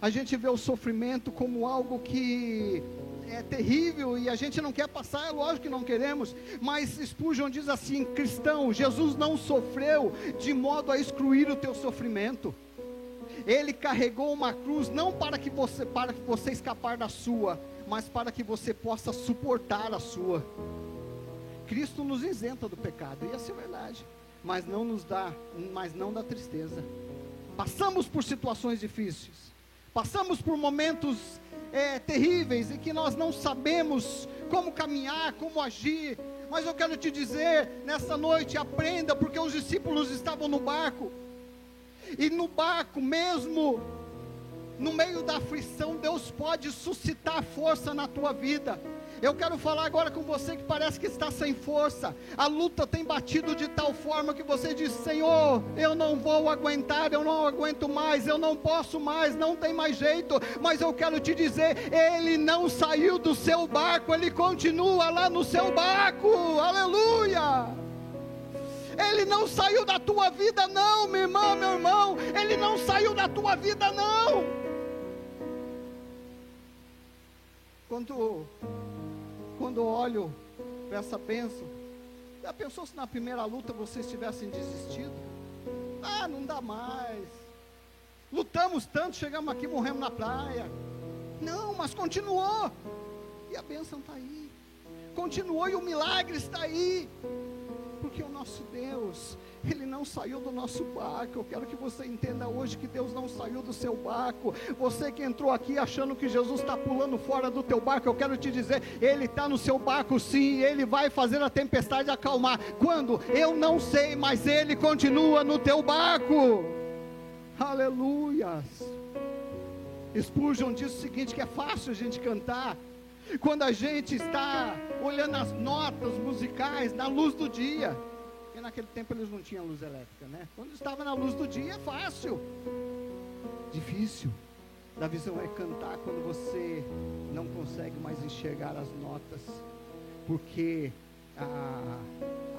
A 0.00 0.10
gente 0.10 0.36
vê 0.36 0.48
o 0.48 0.56
sofrimento 0.56 1.30
como 1.30 1.64
algo 1.64 2.00
que 2.00 2.82
é 3.30 3.40
terrível 3.40 4.18
e 4.18 4.28
a 4.28 4.34
gente 4.34 4.60
não 4.60 4.72
quer 4.72 4.88
passar, 4.88 5.28
é 5.28 5.30
lógico 5.30 5.60
que 5.62 5.68
não 5.68 5.84
queremos, 5.84 6.34
mas 6.60 6.98
Spurgeon 7.00 7.48
diz 7.48 7.68
assim: 7.68 8.04
cristão, 8.04 8.72
Jesus 8.72 9.14
não 9.14 9.36
sofreu 9.36 10.12
de 10.40 10.52
modo 10.52 10.90
a 10.90 10.98
excluir 10.98 11.48
o 11.48 11.54
teu 11.54 11.72
sofrimento. 11.72 12.52
Ele 13.46 13.72
carregou 13.72 14.32
uma 14.32 14.52
cruz 14.52 14.88
não 14.88 15.12
para 15.12 15.38
que 15.38 15.48
você 15.48 15.86
para 15.86 16.12
que 16.12 16.20
você 16.22 16.50
escapar 16.50 16.96
da 16.96 17.08
sua, 17.08 17.60
mas 17.86 18.08
para 18.08 18.32
que 18.32 18.42
você 18.42 18.74
possa 18.74 19.12
suportar 19.12 19.94
a 19.94 20.00
sua. 20.00 20.44
Cristo 21.68 22.02
nos 22.02 22.24
isenta 22.24 22.68
do 22.68 22.76
pecado, 22.76 23.24
e 23.24 23.36
essa 23.36 23.52
é 23.52 23.54
verdade, 23.54 24.04
mas 24.42 24.66
não 24.66 24.84
nos 24.84 25.04
dá, 25.04 25.32
mas 25.72 25.94
não 25.94 26.12
da 26.12 26.24
tristeza. 26.24 26.82
Passamos 27.56 28.08
por 28.08 28.24
situações 28.24 28.80
difíceis, 28.80 29.52
passamos 29.92 30.40
por 30.40 30.56
momentos 30.56 31.40
é, 31.72 31.98
terríveis 31.98 32.70
e 32.70 32.78
que 32.78 32.92
nós 32.92 33.14
não 33.14 33.32
sabemos 33.32 34.28
como 34.50 34.72
caminhar, 34.72 35.32
como 35.34 35.60
agir. 35.60 36.18
Mas 36.50 36.66
eu 36.66 36.74
quero 36.74 36.96
te 36.96 37.10
dizer 37.10 37.68
nessa 37.84 38.16
noite: 38.16 38.56
aprenda, 38.56 39.16
porque 39.16 39.38
os 39.38 39.52
discípulos 39.52 40.10
estavam 40.10 40.48
no 40.48 40.60
barco, 40.60 41.10
e 42.18 42.28
no 42.28 42.48
barco, 42.48 43.00
mesmo 43.00 43.80
no 44.78 44.92
meio 44.92 45.22
da 45.22 45.36
aflição, 45.36 45.96
Deus 45.96 46.30
pode 46.30 46.70
suscitar 46.72 47.42
força 47.42 47.94
na 47.94 48.08
tua 48.08 48.32
vida. 48.32 48.80
Eu 49.22 49.32
quero 49.32 49.56
falar 49.56 49.84
agora 49.84 50.10
com 50.10 50.22
você 50.22 50.56
que 50.56 50.64
parece 50.64 50.98
que 50.98 51.06
está 51.06 51.30
sem 51.30 51.54
força. 51.54 52.12
A 52.36 52.48
luta 52.48 52.84
tem 52.84 53.04
batido 53.04 53.54
de 53.54 53.68
tal 53.68 53.94
forma 53.94 54.34
que 54.34 54.42
você 54.42 54.74
diz: 54.74 54.90
Senhor, 54.90 55.62
eu 55.76 55.94
não 55.94 56.16
vou 56.16 56.50
aguentar, 56.50 57.12
eu 57.12 57.22
não 57.22 57.46
aguento 57.46 57.88
mais, 57.88 58.26
eu 58.26 58.36
não 58.36 58.56
posso 58.56 58.98
mais, 58.98 59.36
não 59.36 59.54
tem 59.54 59.72
mais 59.72 59.96
jeito. 59.96 60.40
Mas 60.60 60.80
eu 60.80 60.92
quero 60.92 61.20
te 61.20 61.36
dizer: 61.36 61.92
Ele 61.92 62.36
não 62.36 62.68
saiu 62.68 63.16
do 63.16 63.32
seu 63.32 63.64
barco, 63.68 64.12
ele 64.12 64.28
continua 64.28 65.08
lá 65.08 65.30
no 65.30 65.44
seu 65.44 65.72
barco. 65.72 66.58
Aleluia! 66.58 67.68
Ele 68.98 69.24
não 69.24 69.46
saiu 69.46 69.84
da 69.84 70.00
tua 70.00 70.30
vida, 70.30 70.66
não, 70.66 71.06
minha 71.06 71.22
irmã, 71.22 71.54
meu 71.54 71.74
irmão. 71.74 72.16
Ele 72.18 72.56
não 72.56 72.76
saiu 72.76 73.14
da 73.14 73.28
tua 73.28 73.54
vida, 73.54 73.92
não. 73.92 74.62
Quando, 77.92 78.46
quando 79.58 79.84
olho 79.84 80.34
para 80.88 81.00
essa 81.00 81.18
bênção, 81.18 81.68
já 82.42 82.50
pensou 82.50 82.86
se 82.86 82.96
na 82.96 83.06
primeira 83.06 83.44
luta 83.44 83.70
vocês 83.70 84.08
tivessem 84.08 84.48
desistido? 84.48 85.12
Ah, 86.02 86.26
não 86.26 86.42
dá 86.42 86.62
mais. 86.62 87.28
Lutamos 88.32 88.86
tanto, 88.86 89.16
chegamos 89.16 89.54
aqui, 89.54 89.66
morremos 89.66 90.00
na 90.00 90.10
praia. 90.10 90.64
Não, 91.38 91.74
mas 91.74 91.92
continuou. 91.92 92.72
E 93.50 93.56
a 93.58 93.62
bênção 93.62 93.98
está 93.98 94.14
aí. 94.14 94.50
Continuou 95.14 95.68
e 95.68 95.74
o 95.74 95.82
milagre 95.82 96.38
está 96.38 96.62
aí 96.62 97.06
porque 98.02 98.20
o 98.20 98.28
nosso 98.28 98.64
Deus, 98.72 99.38
Ele 99.64 99.86
não 99.86 100.04
saiu 100.04 100.40
do 100.40 100.50
nosso 100.50 100.82
barco. 100.84 101.38
Eu 101.38 101.44
quero 101.44 101.64
que 101.64 101.76
você 101.76 102.04
entenda 102.04 102.48
hoje 102.48 102.76
que 102.76 102.88
Deus 102.88 103.14
não 103.14 103.28
saiu 103.28 103.62
do 103.62 103.72
seu 103.72 103.94
barco. 103.94 104.52
Você 104.76 105.12
que 105.12 105.22
entrou 105.22 105.52
aqui 105.52 105.78
achando 105.78 106.16
que 106.16 106.28
Jesus 106.28 106.60
está 106.60 106.76
pulando 106.76 107.16
fora 107.16 107.48
do 107.48 107.62
teu 107.62 107.80
barco, 107.80 108.08
eu 108.08 108.14
quero 108.14 108.36
te 108.36 108.50
dizer, 108.50 108.82
Ele 109.00 109.26
está 109.26 109.48
no 109.48 109.56
seu 109.56 109.78
barco 109.78 110.18
sim, 110.18 110.60
Ele 110.60 110.84
vai 110.84 111.08
fazer 111.08 111.40
a 111.40 111.48
tempestade 111.48 112.10
acalmar. 112.10 112.58
Quando? 112.80 113.20
Eu 113.28 113.54
não 113.54 113.78
sei, 113.78 114.16
mas 114.16 114.46
Ele 114.48 114.74
continua 114.74 115.44
no 115.44 115.58
teu 115.58 115.80
barco. 115.80 116.64
Aleluias. 117.58 118.64
Spurgeon 120.20 120.74
diz 120.74 120.92
o 120.92 121.00
seguinte: 121.00 121.34
que 121.34 121.40
é 121.40 121.46
fácil 121.46 121.92
a 121.92 121.94
gente 121.94 122.18
cantar 122.18 122.76
quando 123.40 123.62
a 123.62 123.72
gente 123.72 124.14
está 124.14 124.76
olhando 125.02 125.36
as 125.36 125.52
notas 125.52 126.16
musicais 126.18 126.92
na 126.92 127.06
luz 127.06 127.34
do 127.34 127.48
dia. 127.48 127.96
Porque 128.44 128.60
naquele 128.60 128.86
tempo 128.88 129.12
eles 129.14 129.30
não 129.30 129.40
tinham 129.40 129.64
luz 129.64 129.82
elétrica, 129.82 130.26
né? 130.26 130.46
Quando 130.54 130.72
estava 130.72 131.04
na 131.04 131.14
luz 131.14 131.34
do 131.34 131.46
dia 131.46 131.74
é 131.74 131.78
fácil. 131.78 132.40
Difícil 133.72 134.30
da 134.98 135.08
visão 135.08 135.40
é 135.40 135.48
cantar 135.48 135.96
quando 135.98 136.22
você 136.22 136.84
não 137.32 137.46
consegue 137.46 137.98
mais 137.98 138.22
enxergar 138.22 138.76
as 138.76 138.88
notas, 139.00 139.40
porque 140.26 140.92
a, 141.36 141.98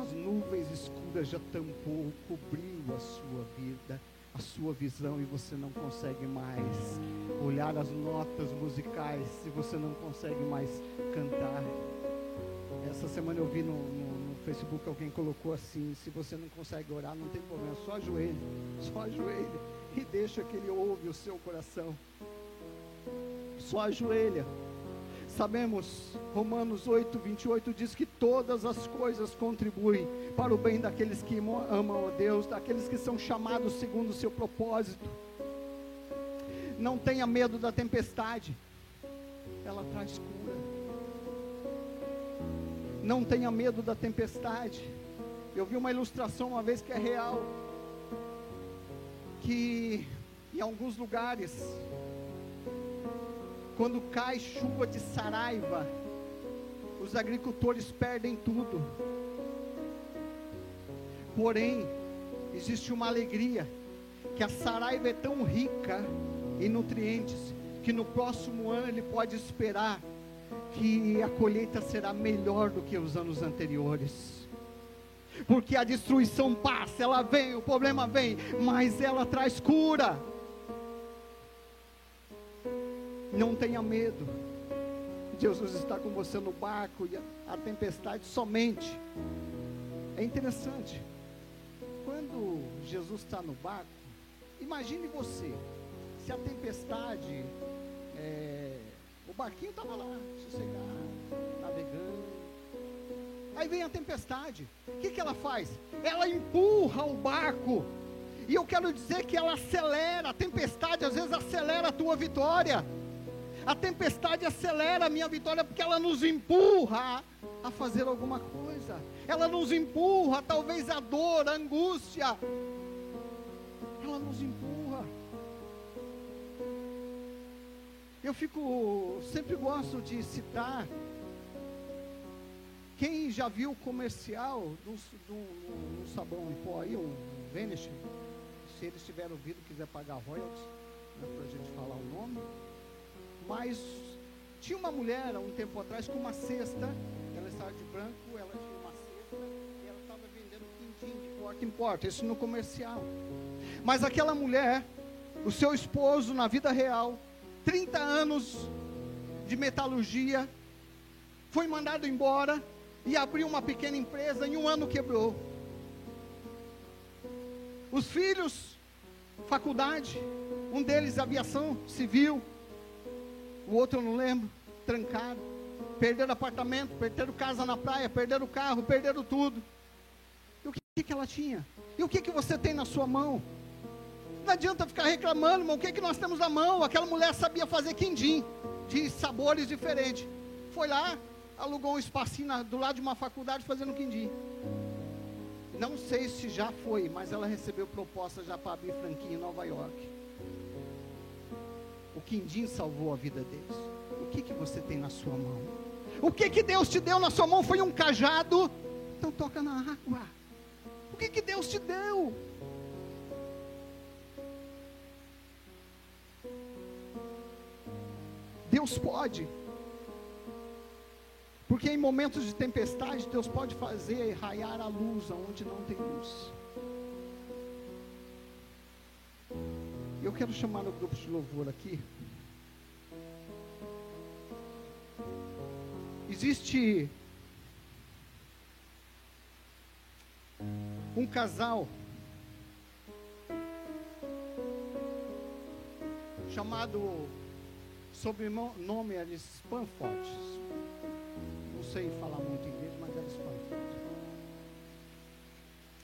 as 0.01 0.11
nuvens 0.11 0.71
escuras 0.71 1.27
já 1.27 1.39
tampou, 1.51 2.11
cobriu 2.27 2.95
a 2.95 2.99
sua 2.99 3.45
vida 3.57 3.99
a 4.33 4.39
sua 4.39 4.73
visão 4.73 5.21
e 5.21 5.25
você 5.25 5.55
não 5.55 5.69
consegue 5.69 6.25
mais 6.25 6.99
olhar 7.41 7.77
as 7.77 7.91
notas 7.91 8.51
musicais, 8.51 9.27
se 9.43 9.49
você 9.49 9.77
não 9.77 9.93
consegue 9.95 10.43
mais 10.43 10.69
cantar. 11.13 11.63
Essa 12.89 13.07
semana 13.07 13.39
eu 13.39 13.47
vi 13.47 13.61
no, 13.61 13.73
no, 13.73 14.29
no, 14.29 14.35
Facebook 14.43 14.87
alguém 14.87 15.09
colocou 15.09 15.53
assim: 15.53 15.93
se 15.95 16.09
você 16.09 16.35
não 16.35 16.49
consegue 16.49 16.91
orar, 16.91 17.15
não 17.15 17.27
tem 17.29 17.41
problema, 17.43 17.75
só 17.85 17.93
ajoelhe, 17.93 18.39
só 18.81 19.01
ajoelhe 19.01 19.59
e 19.95 20.01
deixa 20.05 20.43
que 20.43 20.57
Ele 20.57 20.69
ouve 20.69 21.07
o 21.07 21.13
seu 21.13 21.37
coração. 21.39 21.95
Só 23.59 23.81
ajoelha. 23.81 24.45
Sabemos, 25.37 26.15
Romanos 26.35 26.87
8, 26.87 27.17
28 27.17 27.73
diz 27.73 27.95
que 27.95 28.05
todas 28.05 28.65
as 28.65 28.85
coisas 28.85 29.33
contribuem 29.33 30.07
para 30.37 30.53
o 30.53 30.57
bem 30.57 30.79
daqueles 30.79 31.23
que 31.23 31.39
amam 31.71 32.07
a 32.07 32.11
Deus, 32.11 32.45
daqueles 32.45 32.87
que 32.87 32.99
são 32.99 33.17
chamados 33.17 33.73
segundo 33.73 34.11
o 34.11 34.13
seu 34.13 34.29
propósito. 34.29 35.09
Não 36.77 36.99
tenha 36.99 37.25
medo 37.25 37.57
da 37.57 37.71
tempestade, 37.71 38.55
ela 39.65 39.83
traz 39.91 40.19
cura. 40.19 40.55
Não 43.01 43.23
tenha 43.23 43.49
medo 43.49 43.81
da 43.81 43.95
tempestade. 43.95 44.87
Eu 45.55 45.65
vi 45.65 45.75
uma 45.75 45.89
ilustração 45.89 46.49
uma 46.49 46.61
vez 46.61 46.79
que 46.79 46.91
é 46.91 46.97
real, 46.97 47.43
que 49.41 50.07
em 50.53 50.61
alguns 50.61 50.95
lugares 50.95 51.51
quando 53.77 54.01
cai 54.11 54.39
chuva 54.39 54.85
de 54.85 54.99
saraiva, 54.99 55.87
os 57.01 57.15
agricultores 57.15 57.91
perdem 57.91 58.35
tudo. 58.35 58.81
Porém, 61.35 61.85
existe 62.53 62.93
uma 62.93 63.07
alegria 63.07 63.67
que 64.35 64.43
a 64.43 64.49
saraiva 64.49 65.09
é 65.09 65.13
tão 65.13 65.43
rica 65.43 66.03
em 66.59 66.69
nutrientes 66.69 67.53
que 67.83 67.91
no 67.91 68.05
próximo 68.05 68.69
ano 68.69 68.87
ele 68.87 69.01
pode 69.01 69.35
esperar 69.35 69.99
que 70.73 71.21
a 71.21 71.29
colheita 71.29 71.81
será 71.81 72.13
melhor 72.13 72.69
do 72.69 72.81
que 72.81 72.97
os 72.97 73.17
anos 73.17 73.41
anteriores. 73.41 74.47
Porque 75.47 75.75
a 75.75 75.83
destruição 75.83 76.53
passa, 76.53 77.03
ela 77.03 77.21
vem, 77.21 77.55
o 77.55 77.61
problema 77.61 78.07
vem, 78.07 78.37
mas 78.61 79.01
ela 79.01 79.25
traz 79.25 79.59
cura. 79.59 80.17
Não 83.33 83.55
tenha 83.55 83.81
medo. 83.81 84.27
Jesus 85.39 85.73
está 85.73 85.97
com 85.97 86.09
você 86.09 86.39
no 86.39 86.51
barco 86.51 87.09
e 87.11 87.17
a, 87.17 87.53
a 87.53 87.57
tempestade 87.57 88.23
somente. 88.25 88.95
É 90.15 90.23
interessante. 90.23 91.01
Quando 92.05 92.63
Jesus 92.85 93.21
está 93.21 93.41
no 93.41 93.53
barco, 93.53 93.87
imagine 94.61 95.07
você, 95.07 95.51
se 96.23 96.31
a 96.31 96.37
tempestade, 96.37 97.43
é, 98.15 98.77
o 99.27 99.33
barquinho 99.33 99.71
estava 99.71 99.95
lá, 99.95 100.19
sossegado, 100.43 101.09
navegando. 101.59 102.23
Aí 103.55 103.67
vem 103.67 103.81
a 103.81 103.89
tempestade. 103.89 104.67
O 104.87 104.99
que, 104.99 105.09
que 105.09 105.19
ela 105.19 105.33
faz? 105.33 105.69
Ela 106.03 106.29
empurra 106.29 107.03
o 107.03 107.15
barco. 107.15 107.83
E 108.47 108.53
eu 108.53 108.65
quero 108.65 108.93
dizer 108.93 109.25
que 109.25 109.35
ela 109.35 109.53
acelera, 109.53 110.29
a 110.29 110.33
tempestade 110.33 111.03
às 111.03 111.15
vezes 111.15 111.33
acelera 111.33 111.87
a 111.87 111.91
tua 111.91 112.15
vitória 112.15 112.85
A 113.65 113.73
tempestade 113.73 114.45
acelera 114.45 115.05
a 115.05 115.09
minha 115.09 115.27
vitória 115.27 115.63
porque 115.63 115.81
ela 115.81 115.99
nos 115.99 116.21
empurra 116.23 117.23
a 117.63 117.71
fazer 117.71 118.07
alguma 118.07 118.39
coisa. 118.39 118.99
Ela 119.27 119.47
nos 119.47 119.71
empurra, 119.71 120.41
talvez 120.41 120.89
a 120.89 120.99
dor, 120.99 121.47
a 121.47 121.53
angústia. 121.53 122.37
Ela 124.03 124.19
nos 124.19 124.41
empurra. 124.41 125.05
Eu 128.21 128.33
fico, 128.33 129.21
sempre 129.31 129.55
gosto 129.55 130.01
de 130.01 130.21
citar. 130.23 130.85
Quem 132.97 133.31
já 133.31 133.47
viu 133.47 133.71
o 133.71 133.75
comercial 133.75 134.77
do, 134.85 134.95
do, 135.27 136.03
do, 136.03 136.13
sabão 136.13 136.51
em 136.51 136.55
pó 136.63 136.81
aí, 136.81 136.95
o 136.95 137.13
Vanish, 137.53 137.89
se 138.79 138.85
eles 138.85 139.05
tiverem 139.05 139.31
ouvido, 139.31 139.57
quiser 139.67 139.87
pagar 139.87 140.21
royalties, 140.25 140.63
né, 141.19 141.27
para 141.35 141.45
a 141.45 141.49
gente 141.49 141.69
falar 141.71 141.95
o 141.95 142.05
nome. 142.13 142.39
Mas 143.47 143.79
tinha 144.61 144.77
uma 144.77 144.91
mulher 144.91 145.35
há 145.35 145.39
um 145.39 145.51
tempo 145.51 145.79
atrás 145.79 146.07
com 146.07 146.13
uma 146.13 146.33
cesta, 146.33 146.89
ela 147.35 147.49
estava 147.49 147.71
de 147.73 147.83
branco, 147.85 148.37
ela 148.37 148.51
tinha 148.51 148.79
uma 148.79 148.91
cesta 148.91 149.35
e 149.83 149.87
ela 149.87 149.99
estava 149.99 150.21
vendendo 150.33 150.65
quindim 150.77 151.19
de 151.21 151.41
porta 151.41 151.65
em 151.65 151.69
porta, 151.69 152.07
isso 152.07 152.25
no 152.25 152.35
comercial. 152.35 153.03
Mas 153.83 154.03
aquela 154.03 154.33
mulher, 154.33 154.85
o 155.45 155.51
seu 155.51 155.73
esposo 155.73 156.33
na 156.33 156.47
vida 156.47 156.71
real, 156.71 157.19
30 157.65 157.99
anos 157.99 158.57
de 159.47 159.57
metalurgia, 159.57 160.47
foi 161.51 161.67
mandado 161.67 162.07
embora 162.07 162.63
e 163.05 163.17
abriu 163.17 163.45
uma 163.47 163.61
pequena 163.61 163.97
empresa, 163.97 164.47
em 164.47 164.55
um 164.55 164.67
ano 164.67 164.87
quebrou. 164.87 165.35
Os 167.91 168.07
filhos, 168.07 168.77
faculdade, 169.47 170.17
um 170.71 170.81
deles 170.81 171.19
aviação 171.19 171.77
civil, 171.87 172.41
o 173.67 173.75
outro 173.75 173.99
eu 173.99 174.03
não 174.03 174.15
lembro, 174.15 174.49
trancaram, 174.85 175.37
perderam 175.99 176.33
apartamento, 176.33 176.97
perderam 176.97 177.33
casa 177.33 177.65
na 177.65 177.77
praia, 177.77 178.09
perderam 178.09 178.47
carro, 178.47 178.83
perderam 178.83 179.23
tudo. 179.23 179.61
E 180.63 180.67
o 180.67 180.71
que, 180.71 181.03
que 181.03 181.13
ela 181.13 181.27
tinha? 181.27 181.65
E 181.97 182.03
o 182.03 182.09
que, 182.09 182.21
que 182.21 182.31
você 182.31 182.57
tem 182.57 182.73
na 182.73 182.85
sua 182.85 183.07
mão? 183.07 183.41
Não 184.45 184.53
adianta 184.53 184.85
ficar 184.85 185.03
reclamando, 185.03 185.61
irmão, 185.61 185.75
o 185.75 185.79
que, 185.79 185.91
que 185.91 186.01
nós 186.01 186.17
temos 186.17 186.39
na 186.39 186.49
mão? 186.49 186.83
Aquela 186.83 187.05
mulher 187.05 187.33
sabia 187.33 187.65
fazer 187.65 187.93
quindim, 187.93 188.43
de 188.89 189.09
sabores 189.09 189.67
diferentes. 189.67 190.27
Foi 190.73 190.87
lá, 190.87 191.17
alugou 191.57 191.93
um 191.93 191.99
espacinho 191.99 192.63
do 192.63 192.77
lado 192.77 192.95
de 192.95 193.01
uma 193.01 193.15
faculdade 193.15 193.63
fazendo 193.63 193.93
quindim. 193.93 194.29
Não 195.79 195.97
sei 195.97 196.27
se 196.27 196.49
já 196.49 196.71
foi, 196.83 197.09
mas 197.09 197.31
ela 197.31 197.47
recebeu 197.47 197.87
proposta 197.87 198.43
já 198.43 198.57
para 198.57 198.73
abrir 198.73 198.93
franquia 198.93 199.33
em 199.33 199.37
Nova 199.37 199.65
York. 199.65 200.12
Quindim 202.25 202.67
salvou 202.67 203.13
a 203.13 203.15
vida 203.15 203.43
deles. 203.43 203.77
O 204.21 204.27
que, 204.27 204.41
que 204.41 204.53
você 204.53 204.81
tem 204.81 204.97
na 204.97 205.09
sua 205.09 205.33
mão? 205.33 205.61
O 206.21 206.31
que, 206.31 206.49
que 206.49 206.63
Deus 206.63 206.89
te 206.89 206.99
deu 206.99 207.19
na 207.19 207.29
sua 207.29 207.45
mão? 207.45 207.63
Foi 207.63 207.81
um 207.81 207.91
cajado? 207.91 208.71
Então 209.17 209.31
toca 209.31 209.61
na 209.61 209.79
água. 209.79 210.21
O 211.13 211.17
que, 211.17 211.29
que 211.29 211.41
Deus 211.41 211.67
te 211.67 211.79
deu? 211.79 212.33
Deus 218.71 218.97
pode. 218.97 219.47
Porque 221.67 221.89
em 221.89 221.97
momentos 221.97 222.43
de 222.43 222.55
tempestade, 222.55 223.27
Deus 223.27 223.47
pode 223.47 223.75
fazer 223.75 224.33
raiar 224.33 224.81
a 224.81 224.87
luz 224.87 225.29
onde 225.29 225.63
não 225.63 225.81
tem 225.83 225.97
luz. 225.97 226.51
Eu 230.23 230.31
quero 230.31 230.53
chamar 230.53 230.87
o 230.87 230.91
grupo 230.93 231.13
de 231.13 231.29
louvor 231.29 231.67
aqui. 231.67 231.99
Existe 236.29 237.09
um 241.15 241.27
casal 241.27 241.87
chamado 246.49 247.27
sobrenome 248.13 249.15
é 249.15 249.25
Spanford. 249.25 250.29
Não 251.75 251.83
sei 251.83 252.09
falar 252.21 252.37
muito 252.37 252.65
inglês, 252.65 252.92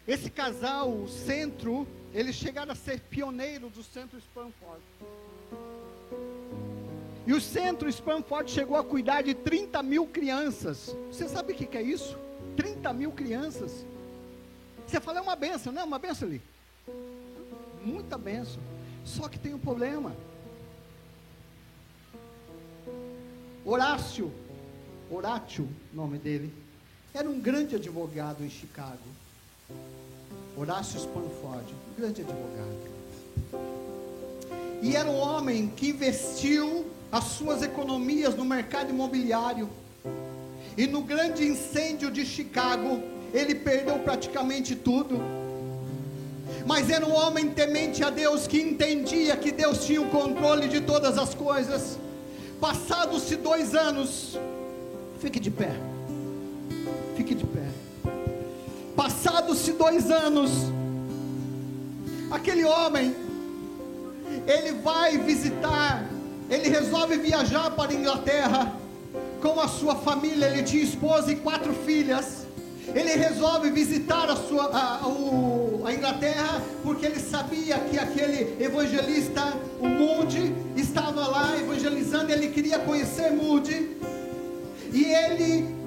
Esse 0.10 0.28
casal, 0.28 0.92
o 0.92 1.08
centro 1.08 1.88
eles 2.12 2.36
chegaram 2.36 2.72
a 2.72 2.76
ser 2.76 3.00
pioneiros 3.00 3.72
do 3.72 3.84
Centro 3.84 4.18
Spamford. 4.18 4.82
E 7.28 7.32
o 7.32 7.40
Centro 7.40 7.88
Spamford 7.88 8.50
chegou 8.50 8.76
a 8.76 8.84
cuidar 8.84 9.22
de 9.22 9.36
30 9.36 9.84
mil 9.84 10.08
crianças. 10.08 10.96
Você 11.12 11.30
sabe 11.30 11.54
o 11.54 11.56
que 11.56 11.78
é 11.78 11.84
isso? 11.84 12.18
30 12.58 12.92
mil 12.92 13.12
crianças. 13.12 13.86
Você 14.88 15.00
fala, 15.00 15.20
é 15.20 15.22
uma 15.22 15.36
benção, 15.36 15.72
não 15.72 15.84
é 15.84 15.86
uma 15.86 16.00
benção 16.00 16.28
ali? 16.28 16.42
Muita 17.86 18.18
benção. 18.18 18.64
Só 19.06 19.30
que 19.30 19.38
tem 19.38 19.54
um 19.54 19.60
problema. 19.60 20.16
Horácio, 23.64 24.34
Horácio, 25.12 25.70
nome 25.94 26.18
dele, 26.18 26.52
era 27.14 27.30
um 27.30 27.40
grande 27.40 27.76
advogado 27.76 28.44
em 28.44 28.50
Chicago. 28.50 28.98
Horácio 30.58 31.00
Spanford, 31.00 31.74
um 31.92 32.02
grande 32.02 32.22
advogado. 32.22 32.90
E 34.82 34.96
era 34.96 35.10
um 35.10 35.18
homem 35.18 35.68
que 35.76 35.90
investiu 35.90 36.86
as 37.12 37.24
suas 37.26 37.62
economias 37.62 38.36
no 38.36 38.46
mercado 38.46 38.90
imobiliário. 38.92 39.70
E 40.78 40.88
no 40.88 41.02
grande 41.02 41.46
incêndio 41.46 42.10
de 42.10 42.26
Chicago, 42.26 43.02
ele 43.34 43.56
perdeu 43.56 44.00
praticamente 44.00 44.76
tudo. 44.76 45.20
Mas 46.66 46.90
era 46.90 47.06
um 47.06 47.14
homem 47.14 47.50
temente 47.50 48.04
a 48.04 48.10
Deus 48.10 48.48
que 48.48 48.62
entendia 48.62 49.36
que 49.36 49.52
Deus 49.52 49.86
tinha 49.86 50.02
o 50.02 50.10
controle 50.10 50.68
de 50.68 50.82
todas 50.82 51.18
as 51.18 51.34
coisas. 51.34 51.98
Passados-se 52.60 53.36
dois 53.38 53.74
anos, 53.74 54.38
fique 55.20 55.40
de 55.40 55.50
pé, 55.50 55.72
fique 57.16 57.34
de 57.34 57.46
pé. 57.46 57.79
Passados-se 59.00 59.72
dois 59.72 60.12
anos, 60.12 60.52
aquele 62.30 62.66
homem, 62.66 63.16
ele 64.46 64.74
vai 64.82 65.18
visitar, 65.18 66.06
ele 66.50 66.68
resolve 66.68 67.18
viajar 67.18 67.72
para 67.72 67.92
a 67.92 67.96
Inglaterra 67.96 68.74
com 69.42 69.58
a 69.58 69.70
sua 69.70 69.96
família. 69.96 70.48
Ele 70.48 70.64
tinha 70.64 70.84
esposa 70.84 71.32
e 71.32 71.38
quatro 71.38 71.74
filhas. 71.86 72.46
Ele 72.94 73.12
resolve 73.12 73.72
visitar 73.72 74.30
a, 74.30 74.36
sua, 74.36 74.66
a, 74.66 74.96
a, 74.96 75.88
a 75.88 75.94
Inglaterra 75.94 76.62
porque 76.84 77.06
ele 77.06 77.22
sabia 77.22 77.80
que 77.80 77.98
aquele 77.98 78.62
evangelista, 78.62 79.54
o 79.80 79.88
Moody, 79.88 80.54
estava 80.76 81.26
lá 81.26 81.58
evangelizando. 81.58 82.34
Ele 82.34 82.50
queria 82.50 82.80
conhecer 82.80 83.32
Moody. 83.32 83.96
E 84.92 85.06
ele 85.06 85.79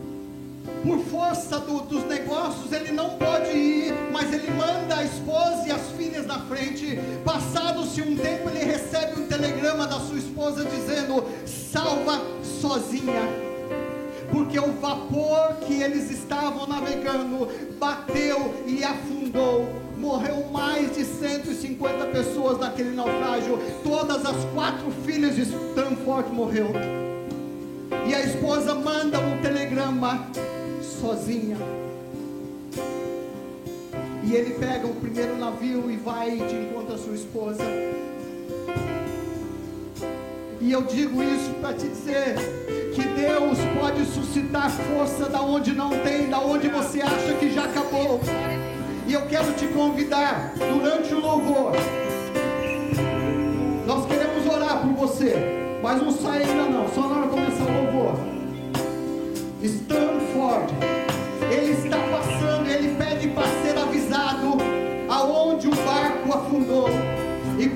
por 0.82 0.98
força 1.04 1.58
do, 1.58 1.80
dos 1.82 2.04
negócios, 2.04 2.72
ele 2.72 2.92
não 2.92 3.10
pode 3.10 3.50
ir, 3.50 3.94
mas 4.12 4.32
ele 4.32 4.50
manda 4.50 4.96
a 4.96 5.04
esposa 5.04 5.64
e 5.66 5.70
as 5.70 5.90
filhas 5.96 6.26
na 6.26 6.40
frente. 6.40 6.98
Passado-se 7.24 8.02
um 8.02 8.16
tempo, 8.16 8.48
ele 8.48 8.64
recebe 8.64 9.20
um 9.20 9.26
telegrama 9.26 9.86
da 9.86 10.00
sua 10.00 10.18
esposa 10.18 10.64
dizendo: 10.64 11.24
salva 11.46 12.20
sozinha. 12.60 13.22
Porque 14.30 14.58
o 14.58 14.72
vapor 14.72 15.56
que 15.66 15.82
eles 15.82 16.10
estavam 16.10 16.66
navegando 16.66 17.48
bateu 17.78 18.54
e 18.66 18.82
afundou. 18.82 19.80
Morreu 19.98 20.48
mais 20.50 20.96
de 20.96 21.04
150 21.04 22.06
pessoas 22.06 22.58
naquele 22.58 22.90
naufrágio. 22.90 23.58
Todas 23.84 24.24
as 24.26 24.44
quatro 24.52 24.90
filhas 25.04 25.36
de 25.36 25.42
Stanford 25.42 26.32
morreu. 26.32 26.72
E 28.08 28.14
a 28.14 28.20
esposa 28.20 28.74
manda 28.74 29.20
um 29.20 29.40
telegrama 29.42 30.28
sozinha. 31.02 31.56
E 34.22 34.36
ele 34.36 34.54
pega 34.54 34.86
o 34.86 34.94
primeiro 34.94 35.36
navio 35.36 35.90
e 35.90 35.96
vai 35.96 36.30
de 36.30 36.54
encontro 36.54 36.94
à 36.94 36.98
sua 36.98 37.14
esposa. 37.14 37.64
E 40.60 40.70
eu 40.70 40.82
digo 40.82 41.20
isso 41.20 41.50
para 41.60 41.74
te 41.74 41.88
dizer 41.88 42.36
que 42.94 43.02
Deus 43.02 43.58
pode 43.80 44.04
suscitar 44.06 44.70
força 44.70 45.28
da 45.28 45.42
onde 45.42 45.72
não 45.72 45.90
tem, 45.90 46.30
da 46.30 46.38
onde 46.38 46.68
você 46.68 47.02
acha 47.02 47.34
que 47.34 47.52
já 47.52 47.64
acabou. 47.64 48.20
E 49.08 49.12
eu 49.12 49.26
quero 49.26 49.52
te 49.54 49.66
convidar 49.66 50.54
durante 50.56 51.12
o 51.12 51.20
louvor. 51.20 51.72
Nós 53.84 54.06
queremos 54.06 54.46
orar 54.46 54.82
por 54.82 54.92
você, 54.92 55.34
mas 55.82 56.00
não 56.00 56.12
sai 56.12 56.44
ainda 56.44 56.70
não, 56.70 56.88
só 56.94 57.08
na 57.08 57.18
hora 57.18 57.26
começar 57.26 57.64
o 57.64 57.92
louvor. 57.92 58.32
Stanford, 59.64 60.11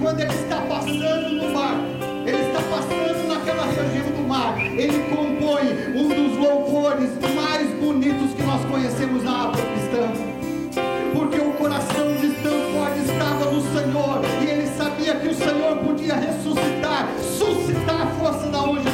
quando 0.00 0.20
ele 0.20 0.32
está 0.32 0.60
passando 0.62 1.30
no 1.30 1.52
barco, 1.52 1.84
ele 2.26 2.42
está 2.42 2.60
passando 2.70 3.28
naquela 3.28 3.66
região 3.66 4.16
amar, 4.26 4.60
ele 4.60 4.98
compõe 5.08 5.96
um 5.96 6.08
dos 6.08 6.36
louvores 6.36 7.10
mais 7.34 7.70
bonitos 7.80 8.34
que 8.34 8.42
nós 8.42 8.64
conhecemos 8.64 9.22
na 9.22 9.44
água 9.44 9.62
cristã. 9.62 10.10
Porque 11.12 11.38
o 11.38 11.52
coração 11.52 12.12
de 12.20 12.26
Stanford 12.26 13.00
estava 13.04 13.50
no 13.50 13.62
Senhor 13.62 14.20
e 14.42 14.50
ele 14.50 14.66
sabia 14.76 15.14
que 15.14 15.28
o 15.28 15.34
Senhor 15.34 15.76
podia 15.78 16.16
ressuscitar, 16.16 17.08
suscitar 17.38 18.08
força 18.18 18.48
da 18.48 18.62
onde 18.62 18.85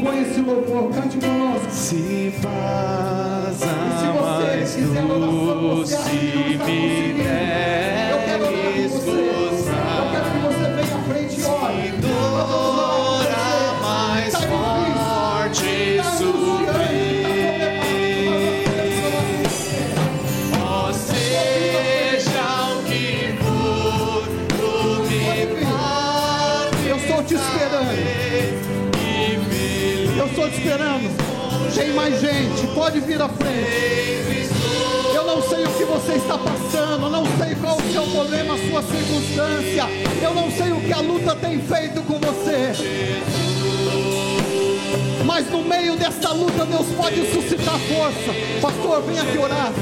compõe 0.00 0.22
esse 0.22 0.40
louvor, 0.40 0.90
cante 0.90 1.18
conosco. 1.18 1.70
Se 1.70 2.34
paz 2.42 3.56
E 3.56 3.66
se 3.98 4.06
você 4.06 4.56
mais 4.56 4.74
fizer 4.74 5.04
oração, 5.04 5.76
você 5.76 5.94
acha 5.94 6.04
se 6.04 6.16
me 6.16 6.58
conseguindo, 6.58 7.49
Mais 31.94 32.20
gente, 32.20 32.66
pode 32.74 33.00
vir 33.00 33.20
à 33.20 33.28
frente. 33.28 34.50
Eu 35.14 35.24
não 35.24 35.42
sei 35.42 35.64
o 35.64 35.68
que 35.68 35.84
você 35.84 36.12
está 36.12 36.38
passando, 36.38 37.10
não 37.10 37.24
sei 37.36 37.54
qual 37.56 37.76
o 37.76 37.92
seu 37.92 38.02
problema, 38.04 38.54
a 38.54 38.58
sua 38.58 38.82
circunstância. 38.82 39.84
Eu 40.22 40.34
não 40.34 40.50
sei 40.50 40.72
o 40.72 40.80
que 40.80 40.92
a 40.92 41.00
luta 41.00 41.34
tem 41.36 41.60
feito 41.60 42.00
com 42.02 42.18
você. 42.18 42.72
Mas 45.24 45.50
no 45.50 45.62
meio 45.62 45.96
dessa 45.96 46.32
luta, 46.32 46.64
Deus 46.64 46.86
pode 46.96 47.32
suscitar 47.32 47.78
força. 47.78 48.60
Pastor, 48.60 49.02
vem 49.02 49.18
aqui 49.18 49.38
orar. 49.38 49.72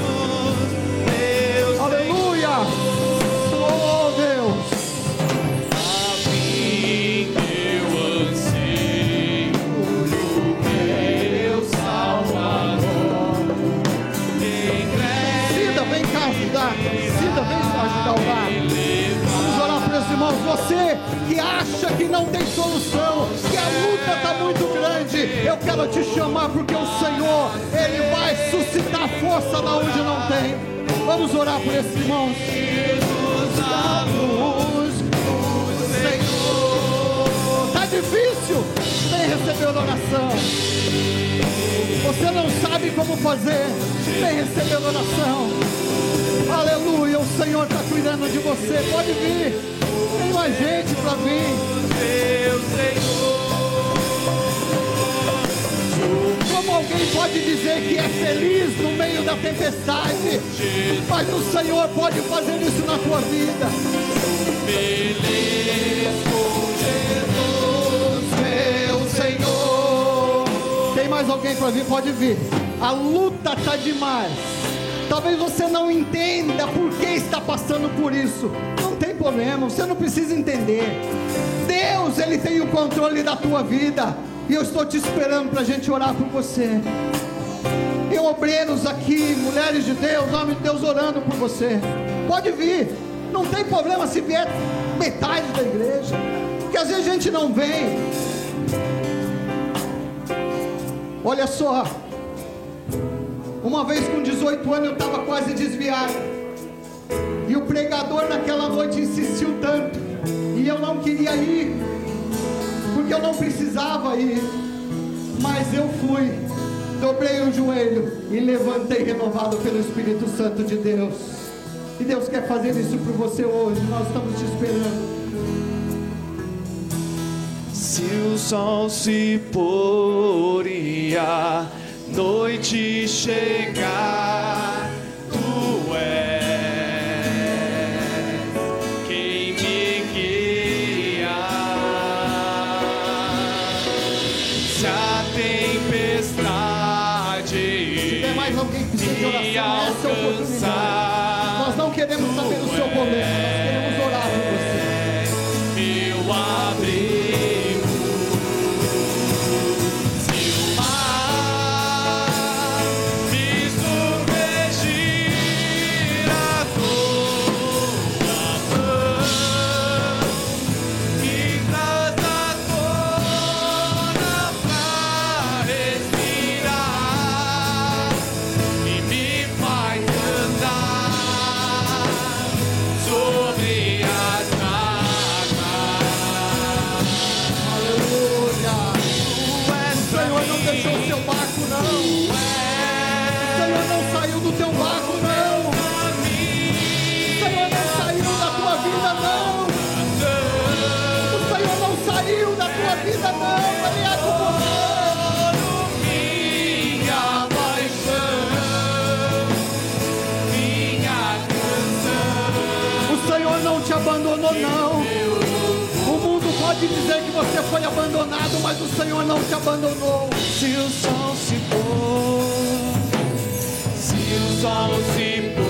Você 20.31 20.97
que 21.27 21.39
acha 21.39 21.93
que 21.95 22.05
não 22.05 22.25
tem 22.25 22.45
solução, 22.47 23.29
que 23.49 23.57
a 23.57 23.67
luta 23.67 24.13
está 24.17 24.33
muito 24.35 24.67
grande, 24.73 25.45
eu 25.45 25.57
quero 25.57 25.87
te 25.87 26.03
chamar 26.13 26.49
porque 26.49 26.75
o 26.75 26.85
Senhor, 26.99 27.51
Ele 27.73 28.09
vai 28.11 28.35
suscitar 28.51 29.09
força 29.19 29.59
lá 29.59 29.77
onde 29.77 29.97
não 29.97 30.27
tem. 30.27 30.69
Vamos 31.05 31.33
orar 31.33 31.59
por 31.59 31.73
esses 31.73 31.95
irmãos. 31.95 32.35
Está 37.67 37.85
difícil? 37.85 38.63
Vem 39.09 39.29
receber 39.29 39.67
oração. 39.67 40.29
Você 42.05 42.31
não 42.31 42.49
sabe 42.61 42.91
como 42.91 43.17
fazer, 43.17 43.67
vem 44.05 44.35
receber 44.35 44.75
oração. 44.77 45.49
Aleluia, 46.51 47.19
o 47.19 47.25
Senhor 47.37 47.63
está 47.63 47.83
cuidando 47.89 48.31
de 48.31 48.39
você. 48.39 48.89
Pode 48.91 49.11
vir, 49.13 49.78
tem 50.39 50.47
mais 50.47 50.57
gente 50.57 50.95
para 51.01 51.15
vir. 51.15 51.49
Meu 51.99 52.59
Senhor, 52.61 53.39
Como 56.55 56.71
alguém 56.71 57.05
pode 57.07 57.39
dizer 57.43 57.81
que 57.81 57.97
é 57.97 58.07
feliz 58.07 58.77
no 58.77 58.91
meio 58.93 59.23
da 59.23 59.35
tempestade, 59.35 60.39
mas 61.09 61.27
o 61.33 61.41
Senhor 61.51 61.87
pode 61.89 62.21
fazer 62.21 62.61
isso 62.61 62.85
na 62.85 62.97
tua 62.97 63.19
vida. 63.21 63.67
feliz 64.65 66.23
com 66.23 66.71
Jesus, 66.85 68.23
Meu 68.39 68.99
Senhor. 69.09 70.45
Tem 70.95 71.09
mais 71.09 71.29
alguém 71.29 71.55
para 71.55 71.69
vir? 71.71 71.85
Pode 71.85 72.11
vir. 72.11 72.37
A 72.79 72.91
luta 72.91 73.53
está 73.57 73.75
demais. 73.75 74.31
Talvez 75.09 75.37
você 75.37 75.67
não 75.67 75.91
entenda 75.91 76.67
por 76.67 76.91
que 76.91 77.07
está 77.15 77.41
passando 77.41 77.89
por 77.99 78.13
isso. 78.13 78.49
Problema, 79.19 79.69
você 79.69 79.85
não 79.85 79.97
precisa 79.97 80.33
entender. 80.33 80.83
Deus, 81.67 82.17
Ele 82.17 82.37
tem 82.37 82.61
o 82.61 82.67
controle 82.67 83.21
da 83.21 83.35
tua 83.35 83.61
vida. 83.61 84.15
E 84.47 84.53
eu 84.55 84.63
estou 84.63 84.85
te 84.85 84.97
esperando 84.97 85.51
para 85.51 85.61
a 85.61 85.63
gente 85.63 85.91
orar 85.91 86.15
por 86.15 86.25
você. 86.27 86.81
Tem 88.09 88.17
obreiros 88.17 88.87
aqui, 88.87 89.35
mulheres 89.35 89.85
de 89.85 89.93
Deus, 89.93 90.33
homens 90.33 90.57
de 90.57 90.63
Deus 90.63 90.81
orando 90.81 91.21
por 91.21 91.35
você. 91.35 91.79
Pode 92.27 92.49
vir, 92.51 92.87
não 93.31 93.45
tem 93.45 93.63
problema 93.65 94.07
se 94.07 94.21
vier 94.21 94.47
metade 94.97 95.45
da 95.51 95.61
igreja, 95.61 96.15
porque 96.61 96.77
às 96.77 96.87
vezes 96.87 97.07
a 97.07 97.11
gente 97.11 97.29
não 97.29 97.53
vem. 97.53 97.99
Olha 101.23 101.45
só, 101.45 101.85
uma 103.63 103.83
vez 103.83 104.07
com 104.07 104.23
18 104.23 104.73
anos 104.73 104.87
eu 104.87 104.93
estava 104.93 105.19
quase 105.19 105.53
desviado, 105.53 106.13
e 107.49 107.55
o 107.57 107.61
pregador 107.61 108.29
naquela 108.29 108.69
noite 108.69 109.01
insistiu 109.01 109.57
tanto, 109.59 109.99
e 110.55 110.65
eu 110.67 110.79
não 110.79 110.99
queria 110.99 111.35
ir, 111.35 111.75
porque 112.95 113.13
eu 113.13 113.21
não 113.21 113.33
precisava 113.33 114.15
ir, 114.15 114.41
mas 115.41 115.73
eu 115.73 115.89
fui 115.99 116.47
dobrei 116.99 117.41
o 117.41 117.51
joelho 117.51 118.11
e 118.29 118.39
levantei 118.39 119.03
renovado 119.03 119.57
pelo 119.57 119.79
Espírito 119.79 120.27
Santo 120.29 120.63
de 120.63 120.75
Deus. 120.75 121.13
E 121.99 122.03
Deus 122.03 122.27
quer 122.27 122.47
fazer 122.47 122.71
isso 122.79 122.97
por 122.97 123.13
você 123.13 123.45
hoje. 123.45 123.81
Nós 123.89 124.07
estamos 124.07 124.37
te 124.37 124.45
esperando. 124.45 125.19
Se 127.73 128.03
o 128.33 128.37
sol 128.37 128.89
se 128.89 129.41
pôr 129.51 130.65
e 130.67 131.17
a 131.17 131.67
noite 132.13 133.07
chegar, 133.07 134.78
queremos 151.99 152.33
saber 152.33 152.59
do 152.59 152.69
seu 152.69 152.87
problema, 152.87 153.58
pode 216.79 216.93
dizer 216.93 217.21
que 217.23 217.31
você 217.31 217.61
foi 217.63 217.83
abandonado, 217.83 218.57
mas 218.61 218.79
o 218.79 218.87
Senhor 218.87 219.25
não 219.25 219.43
te 219.43 219.53
abandonou. 219.53 220.29
Se 220.37 220.65
o 220.77 220.89
sol 220.89 221.35
se 221.35 221.55
pôr, 221.69 222.41
se 223.97 224.15
o 224.15 224.61
sol 224.61 224.95
se 225.13 225.41
pôr 225.55 225.68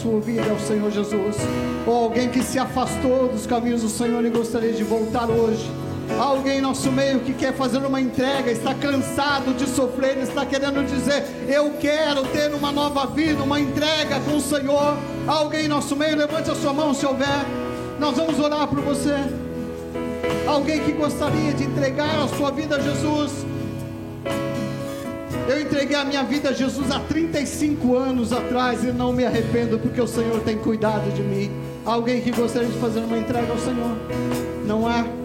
sua 0.00 0.20
vida 0.20 0.50
ao 0.50 0.58
Senhor 0.58 0.90
Jesus. 0.90 1.36
Ou 1.86 2.04
alguém 2.04 2.28
que 2.28 2.42
se 2.42 2.58
afastou 2.58 3.28
dos 3.28 3.46
caminhos 3.46 3.82
do 3.82 3.88
Senhor 3.88 4.24
e 4.24 4.30
gostaria 4.30 4.72
de 4.72 4.82
voltar 4.82 5.28
hoje. 5.28 5.70
Alguém 6.18 6.58
em 6.58 6.60
nosso 6.60 6.90
meio 6.90 7.20
que 7.20 7.32
quer 7.32 7.52
fazer 7.52 7.78
uma 7.78 8.00
entrega, 8.00 8.50
está 8.50 8.74
cansado 8.74 9.54
de 9.54 9.68
sofrer, 9.68 10.18
está 10.18 10.44
querendo 10.44 10.84
dizer: 10.84 11.24
Eu 11.48 11.74
quero 11.78 12.24
ter 12.26 12.52
uma 12.52 12.72
nova 12.72 13.06
vida, 13.06 13.42
uma 13.42 13.60
entrega 13.60 14.18
com 14.20 14.36
o 14.36 14.40
Senhor. 14.40 14.96
Alguém 15.26 15.66
em 15.66 15.68
nosso 15.68 15.94
meio, 15.94 16.16
levante 16.16 16.50
a 16.50 16.54
sua 16.54 16.72
mão 16.72 16.92
se 16.92 17.06
houver. 17.06 17.44
Nós 17.98 18.16
vamos 18.16 18.40
orar 18.40 18.66
por 18.66 18.80
você. 18.80 19.14
Alguém 20.46 20.80
que 20.80 20.92
gostaria 20.92 21.52
de 21.52 21.64
entregar 21.64 22.24
a 22.24 22.28
sua 22.28 22.50
vida 22.50 22.76
a 22.76 22.80
Jesus. 22.80 23.46
Eu 25.48 25.60
entreguei 25.60 25.96
a 25.96 26.04
minha 26.04 26.22
vida 26.22 26.50
a 26.50 26.52
Jesus 26.52 26.90
há 26.90 27.00
35 27.00 27.96
anos 27.96 28.32
atrás 28.32 28.84
e 28.84 28.88
não 28.88 29.12
me 29.12 29.24
arrependo 29.24 29.78
porque 29.78 30.00
o 30.00 30.06
Senhor 30.06 30.40
tem 30.40 30.56
cuidado 30.58 31.12
de 31.12 31.22
mim. 31.22 31.50
Alguém 31.84 32.20
que 32.20 32.30
gostaria 32.30 32.68
de 32.68 32.78
fazer 32.78 33.00
uma 33.00 33.18
entrega 33.18 33.50
ao 33.50 33.58
Senhor? 33.58 33.96
Não 34.66 34.86
há? 34.86 35.19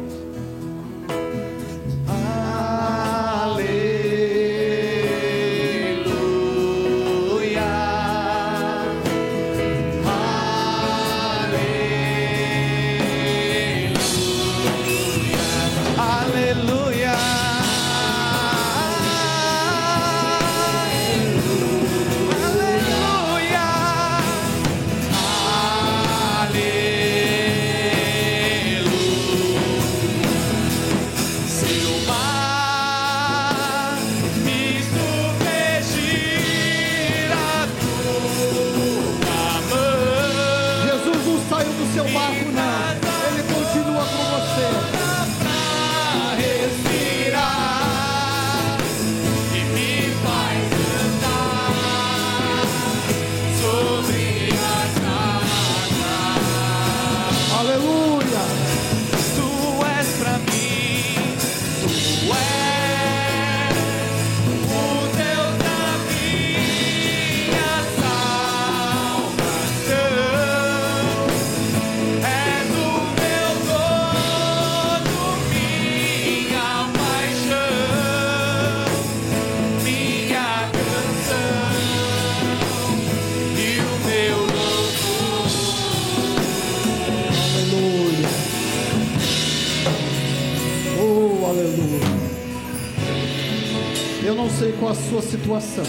Sua 95.09 95.21
situação. 95.21 95.85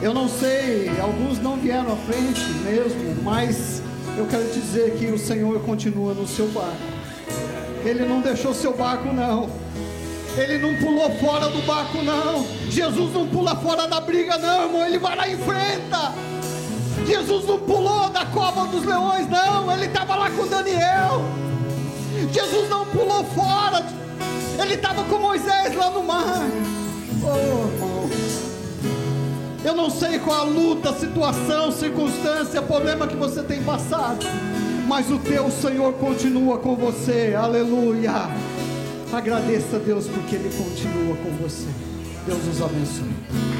Eu 0.00 0.12
não 0.12 0.28
sei, 0.28 0.90
alguns 1.00 1.38
não 1.38 1.56
vieram 1.56 1.92
à 1.92 1.96
frente 1.96 2.40
mesmo, 2.64 3.22
mas 3.22 3.80
eu 4.16 4.26
quero 4.26 4.44
te 4.48 4.60
dizer 4.60 4.96
que 4.98 5.06
o 5.06 5.18
Senhor 5.18 5.60
continua 5.60 6.12
no 6.12 6.26
seu 6.26 6.48
barco. 6.48 6.76
Ele 7.84 8.04
não 8.04 8.20
deixou 8.20 8.52
seu 8.52 8.76
barco, 8.76 9.12
não. 9.12 9.48
Ele 10.36 10.58
não 10.58 10.74
pulou 10.76 11.10
fora 11.18 11.48
do 11.48 11.60
barco, 11.62 12.02
não. 12.02 12.46
Jesus 12.68 13.12
não 13.12 13.28
pula 13.28 13.54
fora 13.56 13.86
da 13.86 14.00
briga, 14.00 14.38
não, 14.38 14.64
irmão. 14.64 14.86
Ele 14.86 14.98
vai 14.98 15.16
lá 15.16 15.28
e 15.28 15.34
enfrenta. 15.34 16.12
Jesus 17.06 17.46
não 17.46 17.58
pulou 17.58 18.08
da 18.10 18.24
cova 18.26 18.66
dos 18.66 18.84
leões, 18.84 19.28
não. 19.28 19.70
Ele 19.72 19.86
estava 19.86 20.16
lá 20.16 20.30
com 20.30 20.46
Daniel. 20.46 21.22
Jesus 22.32 22.68
não 22.68 22.86
pulou 22.86 23.24
fora. 23.24 23.84
Ele 24.60 24.74
estava 24.74 25.04
com 25.04 25.18
Moisés 25.18 25.74
lá 25.74 25.90
no 25.90 26.02
mar. 26.02 26.46
Eu 29.64 29.76
não 29.76 29.88
sei 29.88 30.18
qual 30.18 30.40
a 30.40 30.44
luta, 30.44 30.92
situação, 30.92 31.70
circunstância, 31.70 32.60
problema 32.60 33.06
que 33.06 33.16
você 33.16 33.42
tem 33.42 33.62
passado. 33.62 34.26
Mas 34.88 35.10
o 35.10 35.18
teu 35.18 35.50
Senhor 35.50 35.92
continua 35.94 36.58
com 36.58 36.74
você. 36.74 37.34
Aleluia. 37.34 38.28
Agradeça 39.12 39.76
a 39.76 39.78
Deus 39.78 40.08
porque 40.08 40.36
Ele 40.36 40.50
continua 40.50 41.16
com 41.16 41.30
você. 41.42 41.68
Deus 42.26 42.46
os 42.48 42.60
abençoe. 42.60 43.51